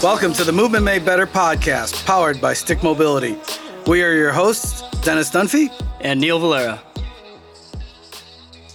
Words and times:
Welcome 0.00 0.32
to 0.34 0.44
the 0.44 0.52
Movement 0.52 0.84
Made 0.84 1.04
Better 1.04 1.26
podcast, 1.26 2.06
powered 2.06 2.40
by 2.40 2.54
Stick 2.54 2.84
Mobility. 2.84 3.36
We 3.88 4.04
are 4.04 4.12
your 4.12 4.30
hosts, 4.30 4.88
Dennis 5.00 5.28
Dunphy 5.28 5.72
and 6.00 6.20
Neil 6.20 6.38
Valera. 6.38 6.80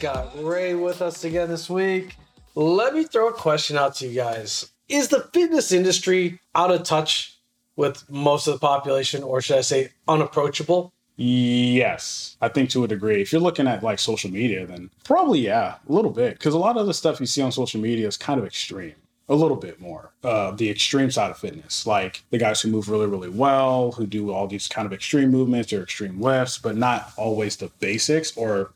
Got 0.02 0.38
Ray 0.44 0.76
with 0.76 1.02
us 1.02 1.24
again 1.24 1.48
this 1.48 1.70
week. 1.70 2.18
Let 2.56 2.94
me 2.94 3.06
throw 3.06 3.30
a 3.30 3.34
question 3.34 3.78
out 3.78 3.96
to 3.96 4.08
you 4.08 4.16
guys. 4.16 4.70
Is 4.90 5.08
the 5.08 5.22
fitness 5.32 5.72
industry 5.72 6.42
out 6.56 6.72
of 6.72 6.84
touch 6.84 7.38
with 7.78 8.04
most 8.10 8.48
of 8.48 8.56
the 8.56 8.60
population, 8.60 9.24
or 9.24 9.40
should 9.40 9.60
I 9.60 9.62
say 9.62 9.92
unapproachable? 10.10 10.92
Yes, 11.16 12.36
I 12.42 12.50
think 12.50 12.70
to 12.72 12.84
a 12.84 12.88
degree. 12.90 13.22
If 13.22 13.32
you're 13.32 13.40
looking 13.40 13.66
at 13.66 13.82
like 13.82 14.00
social 14.00 14.30
media, 14.30 14.68
then 14.68 14.90
probably 15.06 15.40
yeah, 15.40 15.76
a 15.88 15.92
little 15.92 16.12
bit. 16.12 16.34
Because 16.34 16.54
a 16.54 16.60
lot 16.60 16.76
of 16.76 16.86
the 16.86 16.94
stuff 16.94 17.22
you 17.22 17.28
see 17.28 17.42
on 17.42 17.54
social 17.54 17.80
media 17.80 18.10
is 18.10 18.18
kind 18.18 18.42
of 18.42 18.46
extreme 18.46 18.96
a 19.30 19.36
little 19.36 19.58
bit 19.58 19.80
more 19.80 20.12
uh, 20.24 20.52
the 20.52 20.70
extreme 20.70 21.10
side 21.10 21.32
of 21.32 21.38
fitness, 21.38 21.88
like 21.88 22.24
the 22.30 22.38
guys 22.38 22.62
who 22.62 22.70
move 22.70 22.90
really, 22.90 23.08
really 23.08 23.30
well, 23.30 23.94
who 23.94 24.06
do 24.06 24.32
all 24.32 24.48
these 24.48 24.68
kind 24.68 24.86
of 24.86 24.94
extreme 24.94 25.32
movements 25.32 25.72
or 25.72 25.84
extreme 25.84 26.22
lifts, 26.22 26.58
but 26.58 26.76
not 26.76 27.12
always 27.18 27.58
the 27.58 27.72
basics. 27.80 28.36
Or 28.36 28.74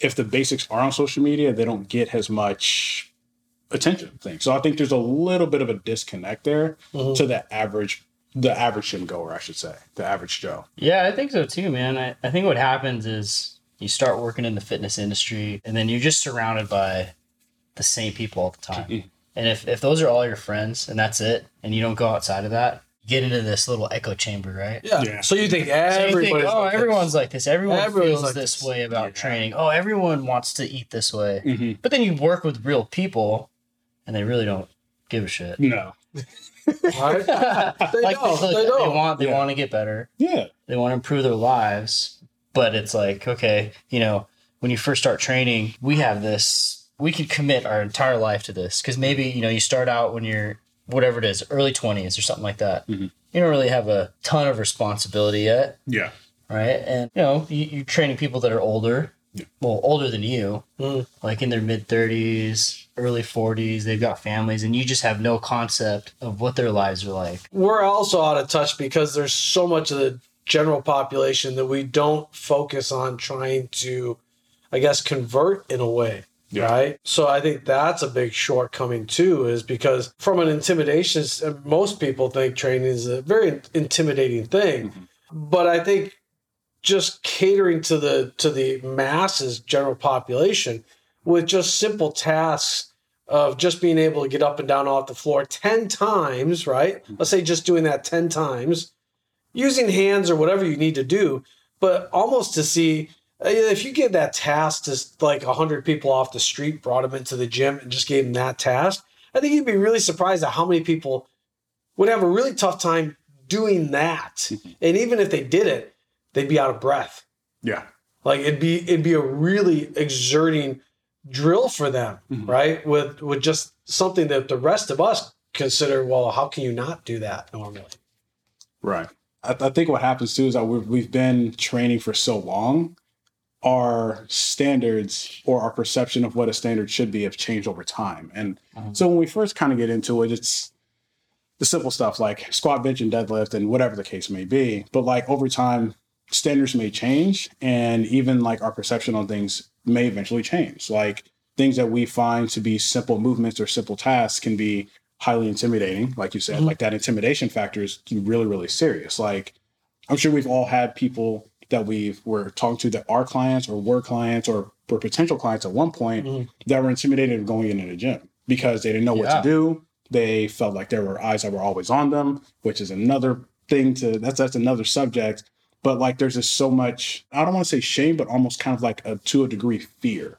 if 0.00 0.14
the 0.14 0.24
basics 0.24 0.68
are 0.70 0.80
on 0.80 0.92
social 0.92 1.22
media, 1.22 1.52
they 1.52 1.64
don't 1.64 1.88
get 1.88 2.14
as 2.14 2.28
much 2.28 3.12
attention 3.70 4.10
thing. 4.20 4.40
So 4.40 4.52
I 4.52 4.60
think 4.60 4.76
there's 4.76 4.92
a 4.92 4.96
little 4.96 5.46
bit 5.46 5.62
of 5.62 5.68
a 5.68 5.74
disconnect 5.74 6.44
there 6.44 6.76
mm-hmm. 6.92 7.14
to 7.14 7.26
the 7.26 7.52
average 7.52 8.04
the 8.36 8.50
average 8.50 8.90
gym 8.90 9.06
goer, 9.06 9.32
I 9.32 9.38
should 9.38 9.54
say, 9.54 9.76
the 9.94 10.04
average 10.04 10.40
Joe. 10.40 10.64
Yeah, 10.74 11.04
I 11.04 11.12
think 11.12 11.30
so 11.30 11.46
too, 11.46 11.70
man. 11.70 11.96
I, 11.96 12.16
I 12.24 12.30
think 12.32 12.46
what 12.46 12.56
happens 12.56 13.06
is 13.06 13.60
you 13.78 13.86
start 13.86 14.18
working 14.18 14.44
in 14.44 14.56
the 14.56 14.60
fitness 14.60 14.98
industry 14.98 15.62
and 15.64 15.76
then 15.76 15.88
you're 15.88 16.00
just 16.00 16.20
surrounded 16.20 16.68
by 16.68 17.14
the 17.76 17.84
same 17.84 18.12
people 18.12 18.42
all 18.42 18.50
the 18.50 18.60
time. 18.60 19.04
And 19.36 19.48
if, 19.48 19.66
if 19.66 19.80
those 19.80 20.00
are 20.00 20.08
all 20.08 20.26
your 20.26 20.36
friends 20.36 20.88
and 20.88 20.98
that's 20.98 21.20
it, 21.20 21.46
and 21.62 21.74
you 21.74 21.82
don't 21.82 21.96
go 21.96 22.08
outside 22.08 22.44
of 22.44 22.52
that, 22.52 22.82
you 23.02 23.08
get 23.08 23.22
into 23.24 23.42
this 23.42 23.68
little 23.68 23.88
echo 23.90 24.14
chamber, 24.14 24.52
right? 24.52 24.80
Yeah. 24.82 25.02
yeah. 25.02 25.20
So 25.20 25.34
you 25.34 25.48
think 25.48 25.68
everybody? 25.68 26.42
So 26.42 26.50
oh, 26.50 26.60
like 26.62 26.74
everyone's 26.74 27.06
this. 27.08 27.14
like 27.14 27.30
this. 27.30 27.46
Everyone 27.46 27.78
everyone's 27.78 28.10
feels 28.10 28.22
like 28.22 28.34
this, 28.34 28.56
this, 28.56 28.64
way 28.66 28.82
about 28.82 29.06
yeah. 29.06 29.10
training. 29.10 29.54
Oh, 29.54 29.68
everyone 29.68 30.26
wants 30.26 30.54
to 30.54 30.64
eat 30.64 30.90
this 30.90 31.12
way. 31.12 31.42
Mm-hmm. 31.44 31.72
But 31.82 31.90
then 31.90 32.02
you 32.02 32.14
work 32.14 32.44
with 32.44 32.64
real 32.64 32.84
people, 32.84 33.50
and 34.06 34.14
they 34.14 34.24
really 34.24 34.44
don't 34.44 34.68
give 35.10 35.24
a 35.24 35.28
shit. 35.28 35.58
No. 35.58 35.94
right? 36.14 36.24
they 37.26 38.00
like 38.00 38.16
don't. 38.20 38.40
They, 38.40 38.46
they, 38.48 38.66
don't. 38.66 38.88
they 38.88 38.96
want 38.96 39.18
they 39.18 39.26
yeah. 39.26 39.38
want 39.38 39.50
to 39.50 39.54
get 39.54 39.70
better. 39.70 40.08
Yeah. 40.16 40.46
They 40.66 40.76
want 40.76 40.92
to 40.92 40.94
improve 40.94 41.24
their 41.24 41.34
lives, 41.34 42.22
but 42.52 42.74
it's 42.74 42.94
like 42.94 43.28
okay, 43.28 43.72
you 43.90 44.00
know, 44.00 44.28
when 44.60 44.70
you 44.70 44.78
first 44.78 45.02
start 45.02 45.20
training, 45.20 45.74
we 45.82 45.96
have 45.96 46.22
this 46.22 46.83
we 46.98 47.12
could 47.12 47.28
commit 47.28 47.66
our 47.66 47.82
entire 47.82 48.16
life 48.16 48.42
to 48.44 48.52
this. 48.52 48.80
Because 48.80 48.98
maybe 48.98 49.24
you 49.24 49.42
know 49.42 49.48
you 49.48 49.60
start 49.60 49.88
out 49.88 50.14
when 50.14 50.24
you're 50.24 50.58
whatever 50.86 51.18
it 51.18 51.24
is 51.24 51.42
early 51.50 51.72
20s 51.72 52.18
or 52.18 52.22
something 52.22 52.42
like 52.42 52.58
that. 52.58 52.86
Mm-hmm. 52.86 53.04
you 53.32 53.40
don't 53.40 53.50
really 53.50 53.68
have 53.68 53.88
a 53.88 54.12
ton 54.22 54.46
of 54.46 54.58
responsibility 54.58 55.40
yet. 55.40 55.78
Yeah. 55.86 56.10
Right? 56.48 56.82
And 56.86 57.10
you 57.14 57.22
know 57.22 57.46
you, 57.48 57.82
are 57.82 57.84
training 57.84 58.16
people 58.16 58.40
that 58.40 58.52
are 58.52 58.60
older. 58.60 59.12
Yeah. 59.36 59.46
well 59.60 59.80
older 59.82 60.10
than 60.10 60.22
you. 60.22 60.62
Mm. 60.78 61.08
like 61.22 61.42
in 61.42 61.48
their 61.48 61.60
mid 61.60 61.88
30s 61.88 62.86
early 62.96 63.22
40s 63.22 63.82
they've 63.82 63.98
got 63.98 64.20
families 64.20 64.62
and 64.62 64.76
you 64.76 64.84
just 64.84 65.02
have 65.02 65.20
no 65.20 65.38
concept 65.38 66.12
of 66.20 66.40
what 66.40 66.54
their 66.54 66.70
lives 66.70 67.04
are 67.04 67.12
like. 67.12 67.40
We're 67.50 67.82
also 67.82 68.22
out 68.22 68.36
of 68.36 68.48
touch 68.48 68.78
because 68.78 69.14
there's 69.14 69.32
so 69.32 69.66
much 69.66 69.90
of 69.90 69.98
the 69.98 70.20
general 70.46 70.82
population 70.82 71.56
that 71.56 71.66
we 71.66 71.82
don't 71.82 72.32
focus 72.34 72.92
on 72.92 73.16
trying 73.16 73.68
to 73.68 74.18
i 74.72 74.78
guess 74.78 75.00
convert 75.00 75.68
in 75.70 75.80
a 75.80 75.88
way 75.88 76.24
yeah. 76.54 76.70
Right. 76.70 77.00
So 77.04 77.26
I 77.26 77.40
think 77.40 77.64
that's 77.64 78.02
a 78.02 78.08
big 78.08 78.32
shortcoming 78.32 79.06
too, 79.06 79.46
is 79.46 79.62
because 79.62 80.14
from 80.18 80.38
an 80.38 80.48
intimidation, 80.48 81.24
most 81.64 82.00
people 82.00 82.30
think 82.30 82.56
training 82.56 82.86
is 82.86 83.06
a 83.06 83.22
very 83.22 83.60
intimidating 83.74 84.46
thing. 84.46 84.90
Mm-hmm. 84.90 85.00
But 85.32 85.66
I 85.66 85.82
think 85.82 86.18
just 86.82 87.22
catering 87.22 87.80
to 87.82 87.98
the 87.98 88.32
to 88.38 88.50
the 88.50 88.80
masses, 88.82 89.58
general 89.58 89.96
population, 89.96 90.84
with 91.24 91.46
just 91.46 91.78
simple 91.78 92.12
tasks 92.12 92.92
of 93.26 93.56
just 93.56 93.80
being 93.80 93.98
able 93.98 94.22
to 94.22 94.28
get 94.28 94.42
up 94.42 94.58
and 94.58 94.68
down 94.68 94.86
off 94.86 95.06
the 95.06 95.14
floor 95.14 95.44
10 95.44 95.88
times, 95.88 96.66
right? 96.66 97.02
Mm-hmm. 97.04 97.14
Let's 97.18 97.30
say 97.30 97.40
just 97.40 97.64
doing 97.64 97.84
that 97.84 98.04
10 98.04 98.28
times, 98.28 98.92
using 99.54 99.88
hands 99.88 100.30
or 100.30 100.36
whatever 100.36 100.64
you 100.64 100.76
need 100.76 100.94
to 100.96 101.04
do, 101.04 101.42
but 101.80 102.10
almost 102.12 102.54
to 102.54 102.62
see 102.62 103.10
if 103.40 103.84
you 103.84 103.92
give 103.92 104.12
that 104.12 104.32
task 104.32 104.84
to 104.84 105.24
like 105.24 105.44
100 105.44 105.84
people 105.84 106.12
off 106.12 106.32
the 106.32 106.40
street, 106.40 106.82
brought 106.82 107.02
them 107.02 107.14
into 107.14 107.36
the 107.36 107.46
gym 107.46 107.78
and 107.78 107.90
just 107.90 108.06
gave 108.06 108.24
them 108.24 108.32
that 108.34 108.58
task, 108.58 109.04
I 109.34 109.40
think 109.40 109.54
you'd 109.54 109.66
be 109.66 109.76
really 109.76 109.98
surprised 109.98 110.44
at 110.44 110.52
how 110.52 110.64
many 110.64 110.82
people 110.82 111.28
would 111.96 112.08
have 112.08 112.22
a 112.22 112.28
really 112.28 112.54
tough 112.54 112.80
time 112.80 113.16
doing 113.48 113.90
that. 113.90 114.36
Mm-hmm. 114.36 114.70
and 114.80 114.96
even 114.96 115.18
if 115.18 115.30
they 115.30 115.44
did 115.44 115.66
it, 115.66 115.94
they'd 116.32 116.48
be 116.48 116.58
out 116.58 116.70
of 116.70 116.80
breath. 116.80 117.26
Yeah. 117.62 117.82
Like 118.24 118.40
it'd 118.40 118.60
be 118.60 118.80
it'd 118.82 119.02
be 119.02 119.12
a 119.12 119.20
really 119.20 119.90
exerting 119.96 120.80
drill 121.28 121.68
for 121.68 121.90
them, 121.90 122.20
mm-hmm. 122.30 122.50
right? 122.50 122.86
With 122.86 123.20
with 123.20 123.42
just 123.42 123.72
something 123.84 124.28
that 124.28 124.48
the 124.48 124.56
rest 124.56 124.90
of 124.90 125.00
us 125.00 125.34
consider, 125.52 126.04
well, 126.04 126.30
how 126.30 126.48
can 126.48 126.64
you 126.64 126.72
not 126.72 127.04
do 127.04 127.18
that 127.20 127.52
normally? 127.52 127.84
Right. 128.82 129.08
I, 129.42 129.56
I 129.60 129.70
think 129.70 129.88
what 129.88 130.00
happens 130.00 130.34
too 130.34 130.46
is 130.46 130.54
that 130.54 130.64
we've, 130.64 130.86
we've 130.86 131.12
been 131.12 131.52
training 131.52 132.00
for 132.00 132.14
so 132.14 132.38
long 132.38 132.96
our 133.64 134.24
standards 134.28 135.42
or 135.46 135.60
our 135.60 135.70
perception 135.70 136.24
of 136.24 136.36
what 136.36 136.48
a 136.48 136.52
standard 136.52 136.90
should 136.90 137.10
be 137.10 137.22
have 137.22 137.36
changed 137.36 137.66
over 137.66 137.82
time. 137.82 138.30
And 138.34 138.60
uh-huh. 138.76 138.92
so 138.92 139.08
when 139.08 139.16
we 139.16 139.26
first 139.26 139.56
kind 139.56 139.72
of 139.72 139.78
get 139.78 139.90
into 139.90 140.22
it, 140.22 140.30
it's 140.30 140.72
the 141.58 141.64
simple 141.64 141.90
stuff 141.90 142.20
like 142.20 142.52
squat, 142.52 142.82
bench, 142.82 143.00
and 143.00 143.12
deadlift, 143.12 143.54
and 143.54 143.70
whatever 143.70 143.96
the 143.96 144.04
case 144.04 144.28
may 144.28 144.44
be. 144.44 144.84
But 144.92 145.02
like 145.02 145.28
over 145.30 145.48
time, 145.48 145.94
standards 146.30 146.74
may 146.74 146.90
change, 146.90 147.48
and 147.60 148.06
even 148.06 148.40
like 148.40 148.60
our 148.62 148.72
perception 148.72 149.14
on 149.14 149.26
things 149.26 149.70
may 149.86 150.06
eventually 150.06 150.42
change. 150.42 150.90
Like 150.90 151.24
things 151.56 151.76
that 151.76 151.90
we 151.90 152.04
find 152.04 152.50
to 152.50 152.60
be 152.60 152.76
simple 152.78 153.18
movements 153.18 153.60
or 153.60 153.66
simple 153.66 153.96
tasks 153.96 154.40
can 154.40 154.56
be 154.56 154.88
highly 155.20 155.48
intimidating, 155.48 156.12
like 156.16 156.34
you 156.34 156.40
said. 156.40 156.56
Mm-hmm. 156.56 156.66
Like 156.66 156.78
that 156.80 156.92
intimidation 156.92 157.48
factor 157.48 157.82
is 157.82 158.00
really, 158.10 158.46
really 158.46 158.68
serious. 158.68 159.18
Like 159.18 159.54
I'm 160.08 160.16
sure 160.16 160.32
we've 160.32 160.46
all 160.46 160.66
had 160.66 160.94
people 160.94 161.48
that 161.70 161.86
we 161.86 162.16
were 162.24 162.50
talking 162.50 162.78
to 162.78 162.90
that 162.90 163.04
are 163.08 163.24
clients 163.24 163.68
or 163.68 163.80
were 163.80 164.02
clients 164.02 164.48
or 164.48 164.72
were 164.88 164.98
potential 164.98 165.36
clients 165.36 165.64
at 165.64 165.72
one 165.72 165.90
point 165.90 166.26
mm-hmm. 166.26 166.50
that 166.66 166.82
were 166.82 166.90
intimidated 166.90 167.40
of 167.40 167.46
going 167.46 167.70
into 167.70 167.86
the 167.86 167.96
gym 167.96 168.28
because 168.46 168.82
they 168.82 168.92
didn't 168.92 169.04
know 169.04 169.14
yeah. 169.14 169.22
what 169.22 169.42
to 169.42 169.48
do. 169.48 169.84
They 170.10 170.48
felt 170.48 170.74
like 170.74 170.90
there 170.90 171.02
were 171.02 171.22
eyes 171.22 171.42
that 171.42 171.52
were 171.52 171.62
always 171.62 171.90
on 171.90 172.10
them, 172.10 172.42
which 172.62 172.80
is 172.80 172.90
another 172.90 173.40
thing 173.68 173.94
to 173.94 174.18
that's 174.18 174.38
that's 174.38 174.54
another 174.56 174.84
subject. 174.84 175.44
But 175.82 175.98
like 175.98 176.18
there's 176.18 176.34
just 176.34 176.56
so 176.56 176.70
much 176.70 177.26
I 177.32 177.44
don't 177.44 177.54
want 177.54 177.66
to 177.66 177.70
say 177.70 177.80
shame, 177.80 178.16
but 178.16 178.28
almost 178.28 178.60
kind 178.60 178.76
of 178.76 178.82
like 178.82 179.04
a 179.04 179.16
to 179.16 179.44
a 179.44 179.48
degree 179.48 179.78
fear 179.78 180.38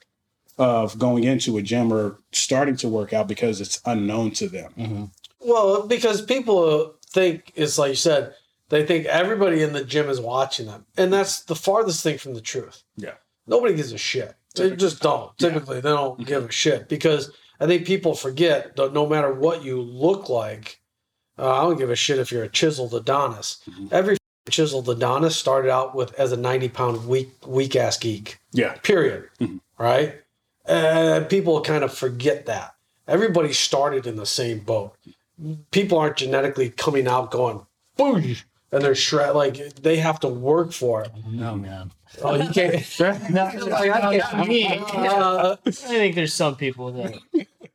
of 0.58 0.98
going 0.98 1.24
into 1.24 1.58
a 1.58 1.62
gym 1.62 1.92
or 1.92 2.20
starting 2.32 2.78
to 2.78 2.88
work 2.88 3.12
out 3.12 3.28
because 3.28 3.60
it's 3.60 3.82
unknown 3.86 4.32
to 4.32 4.48
them. 4.48 4.72
Mm-hmm. 4.78 5.04
Well, 5.40 5.86
because 5.88 6.22
people 6.22 6.96
think 7.08 7.52
it's 7.56 7.78
like 7.78 7.90
you 7.90 7.96
said, 7.96 8.34
they 8.70 8.86
think 8.86 9.06
everybody 9.06 9.62
in 9.62 9.74
the 9.74 9.84
gym 9.84 10.10
is 10.10 10.20
watching 10.20 10.66
them. 10.66 10.86
And 10.98 11.14
that's 11.14 11.42
the 11.42 11.56
farthest 11.56 12.04
thing 12.04 12.18
from 12.18 12.34
the 12.34 12.42
truth. 12.42 12.84
Yeah. 12.98 13.14
Nobody 13.48 13.76
gives 13.76 13.92
a 13.92 13.98
shit. 13.98 14.36
Typically. 14.54 14.70
They 14.70 14.76
just 14.78 15.02
don't. 15.02 15.38
Typically, 15.38 15.76
yeah. 15.78 15.82
they 15.82 15.90
don't 15.90 16.26
give 16.26 16.46
a 16.46 16.52
shit 16.52 16.88
because 16.90 17.32
I 17.60 17.68
think 17.68 17.86
people 17.86 18.16
forget 18.16 18.76
that 18.76 18.94
no 18.94 19.06
matter 19.06 19.34
what 19.34 19.64
you 19.64 19.82
look 19.82 20.30
like, 20.30 20.82
uh, 21.38 21.52
I 21.52 21.62
don't 21.62 21.78
give 21.78 21.90
a 21.90 21.96
shit 21.96 22.20
if 22.20 22.32
you're 22.32 22.44
a 22.44 22.50
chiseled 22.50 22.94
Adonis. 22.94 23.62
Mm-hmm. 23.70 23.88
Every 23.92 24.18
chiseled 24.50 24.90
Adonis 24.90 25.36
started 25.36 25.70
out 25.70 25.96
with 25.96 26.14
as 26.20 26.32
a 26.32 26.38
90 26.38 26.70
pound 26.70 27.08
weak 27.08 27.30
weak 27.46 27.76
ass 27.76 27.98
geek. 27.98 28.40
Yeah. 28.52 28.74
Period. 28.84 29.30
Mm-hmm. 29.40 29.58
Right? 29.78 30.22
And 30.66 31.30
people 31.30 31.62
kind 31.62 31.84
of 31.84 31.94
forget 31.94 32.46
that. 32.48 32.76
Everybody 33.08 33.54
started 33.54 34.08
in 34.08 34.16
the 34.16 34.26
same 34.26 34.60
boat. 34.60 34.96
People 35.72 36.00
aren't 36.00 36.18
genetically 36.18 36.70
coming 36.70 37.08
out 37.08 37.30
going, 37.30 37.66
boosh, 38.00 38.44
and 38.72 38.84
they're 38.84 38.96
shred 38.96 39.36
like 39.36 39.76
they 39.76 39.98
have 39.98 40.20
to 40.22 40.28
work 40.28 40.72
for 40.72 41.04
it. 41.04 41.12
No 41.30 41.56
man. 41.56 41.92
Oh, 42.22 42.36
you 42.36 42.50
can't. 42.50 42.74
no, 43.30 43.66
like, 43.68 43.92
I, 43.92 44.20
can't, 44.20 44.48
me. 44.48 44.68
Uh, 44.68 45.56
I 45.66 45.72
think 45.72 46.16
there's 46.16 46.34
some 46.34 46.56
people 46.56 46.92
that. 46.94 47.16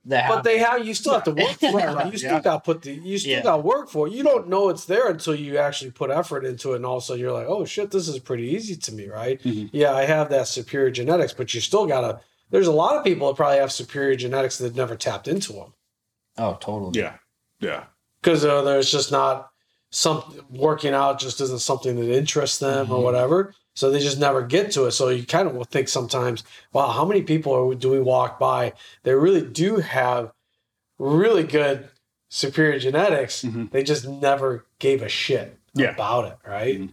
that 0.06 0.28
but 0.28 0.42
they 0.42 0.58
have 0.58 0.84
you 0.84 0.94
still 0.94 1.14
have 1.14 1.24
to 1.24 1.32
work 1.32 1.52
for 1.52 1.80
it. 1.80 1.94
Right? 1.94 2.12
You 2.12 2.18
still 2.18 2.32
yeah. 2.32 2.40
got 2.40 2.64
put 2.64 2.82
the 2.82 2.92
you 2.92 3.18
still 3.18 3.32
yeah. 3.32 3.42
got 3.42 3.64
work 3.64 3.88
for 3.88 4.06
it. 4.06 4.12
You 4.12 4.22
don't 4.22 4.48
know 4.48 4.68
it's 4.68 4.84
there 4.84 5.08
until 5.08 5.34
you 5.34 5.58
actually 5.58 5.90
put 5.90 6.10
effort 6.10 6.44
into 6.44 6.72
it, 6.72 6.76
and 6.76 6.86
also 6.86 7.14
you're 7.14 7.32
like, 7.32 7.46
oh 7.48 7.64
shit, 7.64 7.90
this 7.90 8.08
is 8.08 8.18
pretty 8.18 8.48
easy 8.48 8.76
to 8.76 8.92
me, 8.92 9.08
right? 9.08 9.42
Mm-hmm. 9.42 9.68
Yeah, 9.72 9.94
I 9.94 10.04
have 10.04 10.30
that 10.30 10.48
superior 10.48 10.90
genetics, 10.90 11.32
but 11.32 11.54
you 11.54 11.60
still 11.60 11.86
gotta. 11.86 12.20
There's 12.50 12.66
a 12.66 12.72
lot 12.72 12.96
of 12.96 13.04
people 13.04 13.28
that 13.28 13.36
probably 13.36 13.58
have 13.58 13.70
superior 13.70 14.16
genetics 14.16 14.58
that 14.58 14.74
never 14.74 14.96
tapped 14.96 15.28
into 15.28 15.52
them. 15.52 15.72
Oh, 16.36 16.58
totally. 16.60 16.98
Yeah, 16.98 17.14
yeah. 17.60 17.84
Because 18.20 18.44
uh, 18.44 18.62
there's 18.62 18.90
just 18.90 19.12
not 19.12 19.49
some 19.90 20.22
working 20.50 20.94
out 20.94 21.18
just 21.18 21.40
isn't 21.40 21.60
something 21.60 21.96
that 21.96 22.16
interests 22.16 22.58
them 22.58 22.86
mm-hmm. 22.86 22.94
or 22.94 23.02
whatever. 23.02 23.54
So 23.74 23.90
they 23.90 24.00
just 24.00 24.18
never 24.18 24.42
get 24.42 24.72
to 24.72 24.86
it. 24.86 24.92
So 24.92 25.08
you 25.08 25.24
kind 25.24 25.48
of 25.48 25.54
will 25.54 25.64
think 25.64 25.88
sometimes, 25.88 26.44
wow, 26.72 26.88
how 26.88 27.04
many 27.04 27.22
people 27.22 27.52
are, 27.54 27.74
do 27.74 27.90
we 27.90 28.00
walk 28.00 28.38
by 28.38 28.72
that 29.04 29.16
really 29.16 29.42
do 29.42 29.76
have 29.76 30.32
really 30.98 31.44
good 31.44 31.88
superior 32.28 32.78
genetics. 32.78 33.42
Mhm. 33.42 33.70
They 33.70 33.82
just 33.82 34.06
never 34.06 34.64
gave 34.78 35.02
a 35.02 35.08
shit 35.08 35.58
Yeah. 35.74 35.90
about 35.90 36.26
it, 36.26 36.38
right? 36.48 36.80
Mhm. 36.80 36.90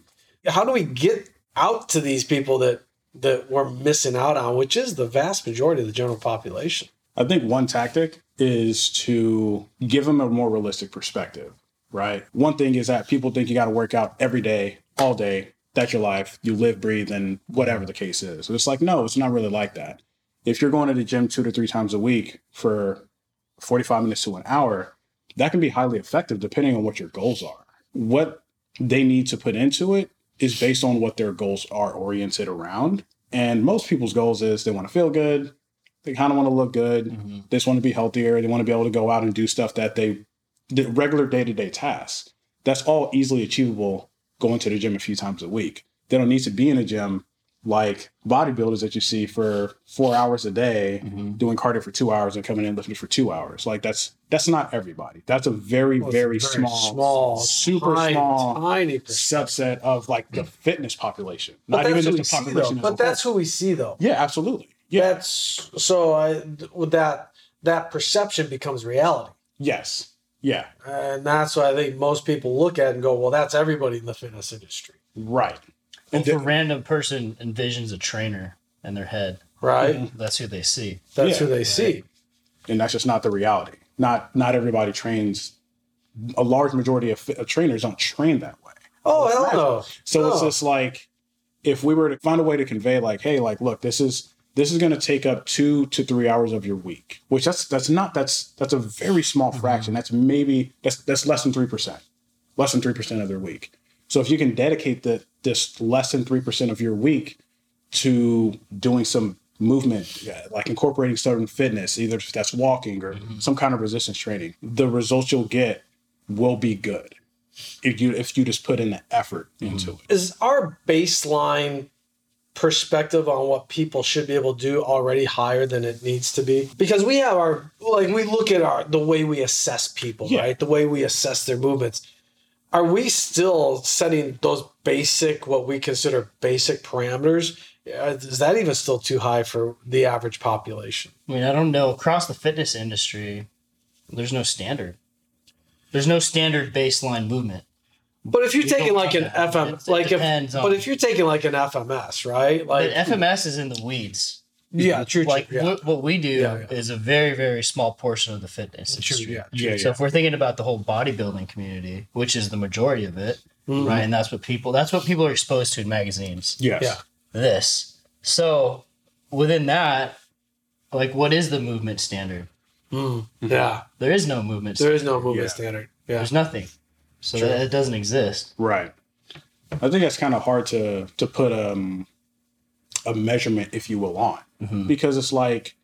How 0.47 0.65
do 0.65 0.71
we 0.71 0.83
get 0.83 1.29
out 1.55 1.89
to 1.89 2.01
these 2.01 2.23
people 2.23 2.57
that 2.59 2.81
that 3.19 3.49
we're 3.49 3.67
missing 3.67 4.15
out 4.15 4.37
on, 4.37 4.55
which 4.55 4.77
is 4.77 4.93
the 4.93 5.07
vast 5.07 5.47
majority 5.47 5.81
of 5.81 5.87
the 5.87 5.93
general 5.93 6.17
population? 6.17 6.87
I 7.15 7.23
think 7.23 7.43
one 7.43 7.65
tactic 7.65 8.21
is 8.37 8.89
to 8.91 9.65
give 9.87 10.05
them 10.05 10.21
a 10.21 10.29
more 10.29 10.51
realistic 10.51 10.91
perspective, 10.91 11.53
right? 11.91 12.25
One 12.33 12.57
thing 12.57 12.75
is 12.75 12.87
that 12.87 13.07
people 13.07 13.31
think 13.31 13.49
you 13.49 13.55
got 13.55 13.65
to 13.65 13.71
work 13.71 13.93
out 13.93 14.15
every 14.19 14.41
day, 14.41 14.79
all 14.97 15.13
day. 15.13 15.53
That's 15.73 15.93
your 15.93 16.01
life. 16.01 16.39
You 16.41 16.55
live, 16.55 16.81
breathe, 16.81 17.11
and 17.11 17.39
whatever 17.47 17.85
the 17.85 17.93
case 17.93 18.23
is. 18.23 18.49
It's 18.49 18.67
like, 18.67 18.81
no, 18.81 19.05
it's 19.05 19.17
not 19.17 19.31
really 19.31 19.49
like 19.49 19.75
that. 19.75 20.01
If 20.45 20.61
you're 20.61 20.71
going 20.71 20.87
to 20.87 20.93
the 20.93 21.03
gym 21.03 21.27
two 21.27 21.43
to 21.43 21.51
three 21.51 21.67
times 21.67 21.93
a 21.93 21.99
week 21.99 22.39
for 22.51 23.07
45 23.59 24.03
minutes 24.03 24.23
to 24.23 24.35
an 24.37 24.43
hour, 24.45 24.95
that 25.35 25.51
can 25.51 25.59
be 25.59 25.69
highly 25.69 25.99
effective 25.99 26.39
depending 26.39 26.75
on 26.75 26.83
what 26.83 26.99
your 26.99 27.09
goals 27.09 27.43
are. 27.43 27.65
What 27.93 28.43
they 28.79 29.03
need 29.03 29.27
to 29.27 29.37
put 29.37 29.55
into 29.55 29.93
it 29.95 30.09
is 30.39 30.59
based 30.59 30.83
on 30.83 30.99
what 30.99 31.17
their 31.17 31.31
goals 31.31 31.65
are 31.71 31.91
oriented 31.93 32.47
around. 32.47 33.03
And 33.31 33.63
most 33.63 33.87
people's 33.87 34.13
goals 34.13 34.41
is 34.41 34.63
they 34.63 34.71
want 34.71 34.87
to 34.87 34.93
feel 34.93 35.09
good, 35.09 35.53
they 36.03 36.13
kind 36.13 36.31
of 36.31 36.37
want 36.37 36.47
to 36.47 36.53
look 36.53 36.73
good, 36.73 37.05
Mhm. 37.07 37.49
they 37.49 37.57
just 37.57 37.67
want 37.67 37.77
to 37.77 37.81
be 37.81 37.91
healthier, 37.91 38.39
they 38.41 38.47
want 38.47 38.61
to 38.61 38.65
be 38.65 38.71
able 38.71 38.85
to 38.85 38.89
go 38.89 39.11
out 39.11 39.23
and 39.23 39.33
do 39.33 39.45
stuff 39.47 39.73
that 39.75 39.95
they 39.95 40.19
the 40.69 40.85
regular 40.85 41.25
day-to-day 41.25 41.69
tasks. 41.69 42.33
That's 42.63 42.81
all 42.83 43.09
easily 43.13 43.43
achievable 43.43 44.09
going 44.39 44.59
to 44.59 44.69
the 44.69 44.77
gym 44.79 44.95
a 44.95 44.99
few 44.99 45.15
times 45.15 45.41
a 45.41 45.47
week. 45.49 45.85
They 46.09 46.17
don't 46.17 46.29
need 46.29 46.39
to 46.43 46.49
be 46.51 46.69
in 46.69 46.77
a 46.77 46.83
gym 46.83 47.25
like 47.65 48.11
bodybuilders 48.25 48.79
that 48.81 48.95
you 48.95 49.01
see 49.01 49.25
for 49.25 49.73
four 49.85 50.15
hours 50.15 50.45
a 50.45 50.51
day 50.51 51.01
Mhm. 51.03 51.37
doing 51.37 51.57
cardio 51.57 51.83
for 51.83 51.91
two 51.91 52.11
hours 52.13 52.35
and 52.35 52.45
coming 52.45 52.65
in 52.65 52.75
lifting 52.75 52.95
for 52.95 53.07
two 53.07 53.31
hours. 53.31 53.65
Like 53.65 53.81
that's 53.81 54.11
that's 54.29 54.47
not 54.47 54.73
everybody. 54.73 55.23
That's 55.25 55.47
a 55.47 55.51
very, 55.51 55.99
Well, 55.99 56.09
it's 56.09 56.15
very, 56.15 56.39
small, 56.39 56.77
small, 56.93 57.37
super 57.37 57.95
tiny, 57.95 58.13
small 58.13 58.55
tiny 58.55 58.99
subset 58.99 59.79
of 59.79 60.07
like 60.07 60.31
the 60.31 60.43
fitness 60.43 60.95
population. 60.95 61.55
But 61.67 61.77
Not 61.83 61.89
even 61.89 62.03
just 62.03 62.17
the 62.17 62.23
see, 62.23 62.37
population. 62.37 62.79
a 62.79 62.81
But 62.81 62.97
that's 62.97 63.21
who 63.23 63.33
we 63.33 63.43
see, 63.45 63.73
though. 63.73 63.95
yeah, 63.99 64.13
absolutely. 64.21 64.69
Yeah. 64.89 65.13
That's 65.13 65.71
so. 65.77 66.13
I 66.13 66.43
with 66.73 66.91
that 66.91 67.31
that 67.63 67.89
perception 67.91 68.47
becomes 68.47 68.85
reality, 68.85 69.31
yes. 69.57 70.09
Yeah. 70.41 70.65
and 70.85 71.25
that's 71.25 71.55
what 71.55 71.65
I 71.65 71.75
think 71.75 71.95
most 71.97 72.25
people 72.25 72.57
look 72.59 72.77
at 72.79 72.93
and 72.93 73.01
go, 73.01 73.13
"Well, 73.13 73.31
that's 73.31 73.55
everybody 73.55 73.97
in 73.97 74.05
the 74.05 74.13
fitness 74.13 74.53
industry, 74.53 74.95
Right. 75.15 75.59
Well, 76.11 76.19
And 76.21 76.27
if 76.27 76.35
a 76.35 76.37
the- 76.37 76.43
random 76.45 76.83
person 76.83 77.35
envisions 77.41 77.91
a 77.93 77.97
trainer 77.97 78.57
in 78.83 78.93
their 78.93 79.05
head, 79.05 79.39
right?" 79.61 80.11
that's 80.17 80.37
who 80.37 80.47
they 80.47 80.61
see. 80.61 80.99
That's 81.15 81.31
Yeah, 81.31 81.37
who 81.37 81.45
they 81.47 81.57
right. 81.57 81.67
see. 81.67 82.03
and 82.69 82.79
that's 82.79 82.93
just 82.93 83.05
not 83.07 83.23
the 83.23 83.31
reality. 83.31 83.77
Not 83.97 84.35
not 84.35 84.53
everybody 84.55 84.91
trains. 84.91 85.53
A 86.37 86.43
large 86.43 86.73
majority 86.73 87.11
of, 87.11 87.29
of 87.37 87.45
trainers 87.47 87.81
don't 87.83 87.97
train 87.97 88.39
that 88.39 88.55
way. 88.65 88.73
Oh 89.05 89.27
hell 89.27 89.49
no! 89.53 89.85
So 90.03 90.27
it's 90.31 90.41
just 90.41 90.61
like 90.63 91.07
if 91.63 91.83
we 91.83 91.93
were 91.95 92.09
to 92.09 92.17
find 92.19 92.39
a 92.39 92.43
way 92.43 92.57
to 92.57 92.65
convey, 92.65 92.99
like, 92.99 93.21
hey, 93.21 93.39
like, 93.39 93.59
look, 93.61 93.81
this 93.81 93.99
is 94.01 94.33
this 94.57 94.71
is 94.71 94.79
going 94.79 94.91
to 94.91 94.99
take 94.99 95.27
up 95.27 95.45
two 95.45 95.85
to 95.85 96.03
three 96.03 96.27
hours 96.27 96.51
of 96.51 96.65
your 96.65 96.75
week, 96.75 97.21
which 97.27 97.45
that's 97.45 97.67
that's 97.67 97.89
not 97.89 98.15
that's 98.15 98.53
that's 98.53 98.73
a 98.73 98.79
very 98.79 99.21
small 99.21 99.51
mm-hmm. 99.51 99.61
fraction. 99.61 99.93
That's 99.93 100.11
maybe 100.11 100.73
that's 100.81 100.97
that's 101.03 101.27
less 101.27 101.43
than 101.43 101.53
three 101.53 101.67
percent, 101.67 102.01
less 102.57 102.71
than 102.71 102.81
three 102.81 102.95
percent 102.95 103.21
of 103.21 103.27
their 103.27 103.37
week. 103.37 103.71
So 104.07 104.19
if 104.19 104.31
you 104.31 104.37
can 104.37 104.55
dedicate 104.55 105.03
the 105.03 105.23
this 105.43 105.79
less 105.79 106.11
than 106.11 106.25
three 106.25 106.41
percent 106.41 106.71
of 106.71 106.81
your 106.81 106.95
week 106.95 107.37
to 107.91 108.59
doing 108.79 109.05
some 109.05 109.37
movement, 109.59 110.27
like 110.49 110.67
incorporating 110.67 111.17
certain 111.17 111.45
fitness, 111.45 111.99
either 111.99 112.17
that's 112.33 112.51
walking 112.51 113.03
or 113.03 113.13
mm-hmm. 113.13 113.37
some 113.37 113.55
kind 113.55 113.75
of 113.75 113.79
resistance 113.79 114.17
training, 114.17 114.55
the 114.63 114.89
results 114.89 115.31
you'll 115.31 115.43
get 115.43 115.83
will 116.27 116.57
be 116.57 116.73
good 116.73 117.13
if 117.83 118.01
you 118.01 118.11
if 118.11 118.35
you 118.35 118.43
just 118.43 118.63
put 118.63 118.79
in 118.79 118.89
the 118.89 119.01
effort 119.11 119.49
into 119.61 119.91
mm-hmm. 119.91 120.03
it. 120.09 120.15
Is 120.15 120.35
our 120.41 120.79
baseline 120.87 121.89
perspective 122.57 123.29
on 123.29 123.47
what 123.47 123.69
people 123.69 124.03
should 124.03 124.27
be 124.27 124.33
able 124.35 124.53
to 124.55 124.61
do 124.61 124.83
already 124.83 125.23
higher 125.25 125.65
than 125.65 125.85
it 125.85 126.03
needs 126.03 126.33
to 126.33 126.41
be? 126.43 126.69
Because 126.77 127.03
we 127.05 127.17
have 127.17 127.37
our 127.37 127.71
like 127.79 128.09
we 128.09 128.23
look 128.23 128.51
at 128.51 128.61
our 128.61 128.83
the 128.83 128.99
way 128.99 129.23
we 129.23 129.41
assess 129.41 129.87
people, 129.87 130.27
Yeah. 130.29 130.41
right? 130.41 130.59
The 130.59 130.65
way 130.65 130.85
we 130.85 131.03
assess 131.03 131.45
their 131.45 131.57
movements. 131.57 132.05
Are 132.73 132.83
we 132.83 133.07
still 133.07 133.77
setting 133.83 134.39
those 134.41 134.63
basic, 134.83 135.47
what 135.47 135.65
we 135.67 135.79
consider 135.79 136.31
basic 136.41 136.83
parameters? 136.83 137.57
Uh, 137.87 138.17
Is 138.19 138.39
that 138.39 138.57
even 138.57 138.75
still 138.75 138.99
too 138.99 139.19
high 139.19 139.43
for 139.43 139.77
the 139.85 140.05
average 140.05 140.41
population? 140.41 141.13
I 141.29 141.31
mean, 141.31 141.43
I 141.43 141.53
don't 141.53 141.71
know. 141.71 141.91
Across 141.91 142.27
the 142.27 142.33
fitness 142.33 142.75
industry, 142.75 143.47
there's 144.09 144.33
no 144.33 144.43
standard. 144.43 144.97
There's 145.93 146.07
no 146.07 146.19
standard 146.19 146.73
baseline 146.73 147.29
movement. 147.29 147.63
But 148.29 148.43
if 148.43 148.53
you're 148.53 148.63
We 148.65 148.69
taking 148.69 148.93
like 148.93 149.13
an 149.15 149.23
have 149.23 149.53
that. 149.53 149.67
FM, 149.67 149.73
It- 149.73 149.87
it 149.87 149.91
like 149.91 150.11
if, 150.11 150.21
on- 150.21 150.61
but 150.63 150.73
if 150.73 150.85
you're 150.85 150.97
taking 150.97 151.25
like 151.25 151.45
an 151.45 151.53
FMS, 151.53 152.25
right? 152.29 152.59
But 152.67 152.91
Like, 152.91 153.07
FMS 153.07 153.45
is 153.45 153.57
in 153.57 153.69
the 153.69 153.81
weeds. 153.81 154.41
yeah, 154.71 155.03
true, 155.05 155.23
true, 155.23 155.31
Like 155.31 155.49
yeah. 155.49 155.63
what, 155.63 155.85
what 155.85 156.03
we 156.03 156.17
do 156.17 156.27
Yeah, 156.27 156.57
yeah. 156.69 156.77
is 156.77 156.89
a 156.89 156.97
very, 156.97 157.33
very 157.35 157.63
small 157.63 157.93
portion 157.93 158.33
of 158.33 158.41
the 158.41 158.49
fitness 158.49 158.95
True, 158.97 159.15
industry. 159.15 159.33
yeah, 159.33 159.43
Yeah, 159.71 159.77
So 159.77 159.91
if 159.91 159.99
we're 160.01 160.09
thinking 160.09 160.33
about 160.33 160.57
the 160.57 160.63
whole 160.63 160.79
bodybuilding 160.79 161.47
community, 161.47 162.07
which 162.11 162.35
is 162.35 162.49
the 162.49 162.57
majority 162.57 163.05
of 163.05 163.17
it, 163.17 163.39
Mhm. 163.67 163.87
right? 163.87 164.01
And 164.01 164.13
that's 164.13 164.29
what 164.31 164.41
people 164.41 164.71
that's 164.73 164.91
what 164.91 165.05
people 165.05 165.25
are 165.25 165.31
exposed 165.31 165.71
to 165.73 165.81
in 165.81 165.87
magazines. 165.87 166.57
Yes. 166.59 166.81
Yeah. 166.83 166.95
This. 167.31 167.93
So 168.21 168.83
within 169.31 169.67
that, 169.67 170.17
like 170.91 171.13
what 171.15 171.31
is 171.31 171.49
the 171.49 171.59
movement 171.61 171.99
standard? 172.01 172.47
Mm, 172.91 173.27
yeah, 173.41 173.83
There 173.99 174.11
is 174.11 174.27
no 174.27 174.41
movement 174.41 174.77
there 174.77 174.87
standard. 174.87 174.95
is 174.95 175.03
no 175.03 175.15
movement 175.21 175.47
Yeah. 175.49 175.53
standard. 175.53 175.89
Yeah, 176.07 176.17
There's 176.17 176.31
nothing. 176.31 176.67
So 177.21 177.37
True. 177.37 177.47
that, 177.47 177.61
it 177.61 177.71
doesn't 177.71 177.93
exist. 177.93 178.53
Right. 178.57 178.93
I 179.71 179.89
think 179.89 180.01
that's 180.01 180.17
kind 180.17 180.33
of 180.33 180.43
hard 180.43 180.65
to 180.67 181.07
to 181.17 181.27
put 181.27 181.51
um 181.51 182.07
a 183.05 183.13
measurement, 183.13 183.69
if 183.71 183.89
you 183.89 183.99
will, 183.99 184.17
on 184.17 184.39
because 184.87 185.17
it's 185.17 185.31
like 185.31 185.75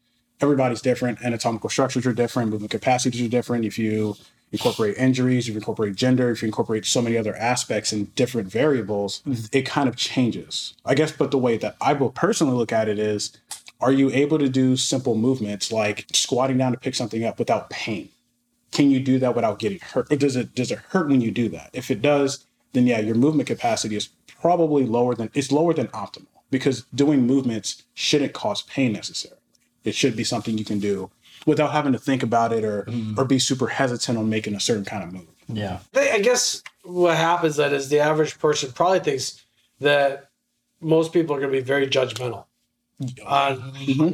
everybody's 0.42 0.82
different, 0.82 1.24
anatomical 1.24 1.70
structures 1.70 2.06
are 2.06 2.14
different, 2.14 2.50
movement 2.52 2.72
capacities 2.72 3.22
are 3.22 3.30
different. 3.30 3.66
If 3.66 3.80
you 3.80 4.16
incorporate 4.52 4.98
injuries, 4.98 5.48
if 5.48 5.54
you 5.54 5.60
incorporate 5.60 5.96
gender, 5.96 6.30
if 6.32 6.42
you 6.42 6.48
incorporate 6.48 6.86
so 6.86 7.02
many 7.02 7.18
other 7.18 7.36
aspects 7.36 7.92
and 7.92 8.14
different 8.16 8.52
variables, 8.52 9.22
it 9.52 9.64
kind 9.64 9.90
of 9.90 9.96
changes. 9.96 10.76
I 10.86 10.96
guess, 10.96 11.12
but 11.12 11.32
the 11.32 11.38
way 11.38 11.58
that 11.58 11.76
I 11.82 11.94
will 11.94 12.12
personally 12.12 12.56
look 12.56 12.72
at 12.72 12.88
it 12.88 13.00
is, 13.00 13.36
are 13.82 13.92
you 13.92 14.12
able 14.12 14.38
to 14.40 14.50
do 14.50 14.78
simple 14.78 15.16
movements 15.16 15.72
like 15.72 16.06
squatting 16.14 16.58
down 16.58 16.72
to 16.72 16.78
pick 16.78 16.96
something 16.96 17.24
up 17.24 17.40
without 17.40 17.70
pain? 17.70 18.10
Can 18.74 18.92
you 18.92 19.00
do 19.00 19.20
that 19.20 19.36
without 19.36 19.60
getting 19.60 19.80
hurt? 19.80 20.12
Or 20.12 20.16
does 20.16 20.36
it 20.36 20.56
does 20.56 20.72
it 20.72 20.80
hurt 20.90 21.08
when 21.08 21.22
you 21.22 21.32
do 21.32 21.48
that? 21.50 21.70
If 21.74 21.90
it 21.92 22.02
does 22.02 22.46
then 22.74 22.88
yeah 22.88 23.00
your 23.00 23.16
movement 23.16 23.48
capacity 23.48 23.96
is 23.96 24.10
probably 24.42 24.86
lower 24.86 25.16
than 25.16 25.30
it's 25.34 25.52
lower 25.52 25.74
than 25.74 25.88
optimal 25.90 26.26
because 26.50 26.84
doing 26.94 27.26
movements 27.26 27.84
shouldn't 27.94 28.34
cause 28.34 28.64
pain 28.64 28.92
necessarily. 28.94 29.40
It 29.84 29.96
should 29.96 30.16
be 30.16 30.24
something 30.24 30.58
you 30.58 30.66
can 30.66 30.80
do 30.80 31.12
without 31.46 31.72
having 31.72 31.94
to 31.94 32.00
think 32.00 32.24
about 32.24 32.52
it 32.52 32.64
or 32.64 32.84
mm-hmm. 32.84 33.20
or 33.20 33.26
be 33.26 33.40
super 33.40 33.68
hesitant 33.68 34.18
on 34.18 34.30
making 34.30 34.56
a 34.56 34.60
certain 34.60 34.86
kind 34.86 35.04
of 35.04 35.14
move. 35.14 35.28
Yeah. 35.48 35.80
I 35.96 36.20
guess 36.20 36.64
what 36.84 37.16
happens 37.16 37.58
then 37.58 37.74
is 37.74 37.90
the 37.90 38.00
average 38.00 38.40
person 38.40 38.72
probably 38.72 39.00
thinks 39.00 39.44
that 39.80 40.30
most 40.82 41.14
people 41.14 41.36
are 41.36 41.40
going 41.40 41.52
to 41.52 41.58
be 41.58 41.64
very 41.64 41.88
judgmental 41.88 42.46
on 43.26 43.60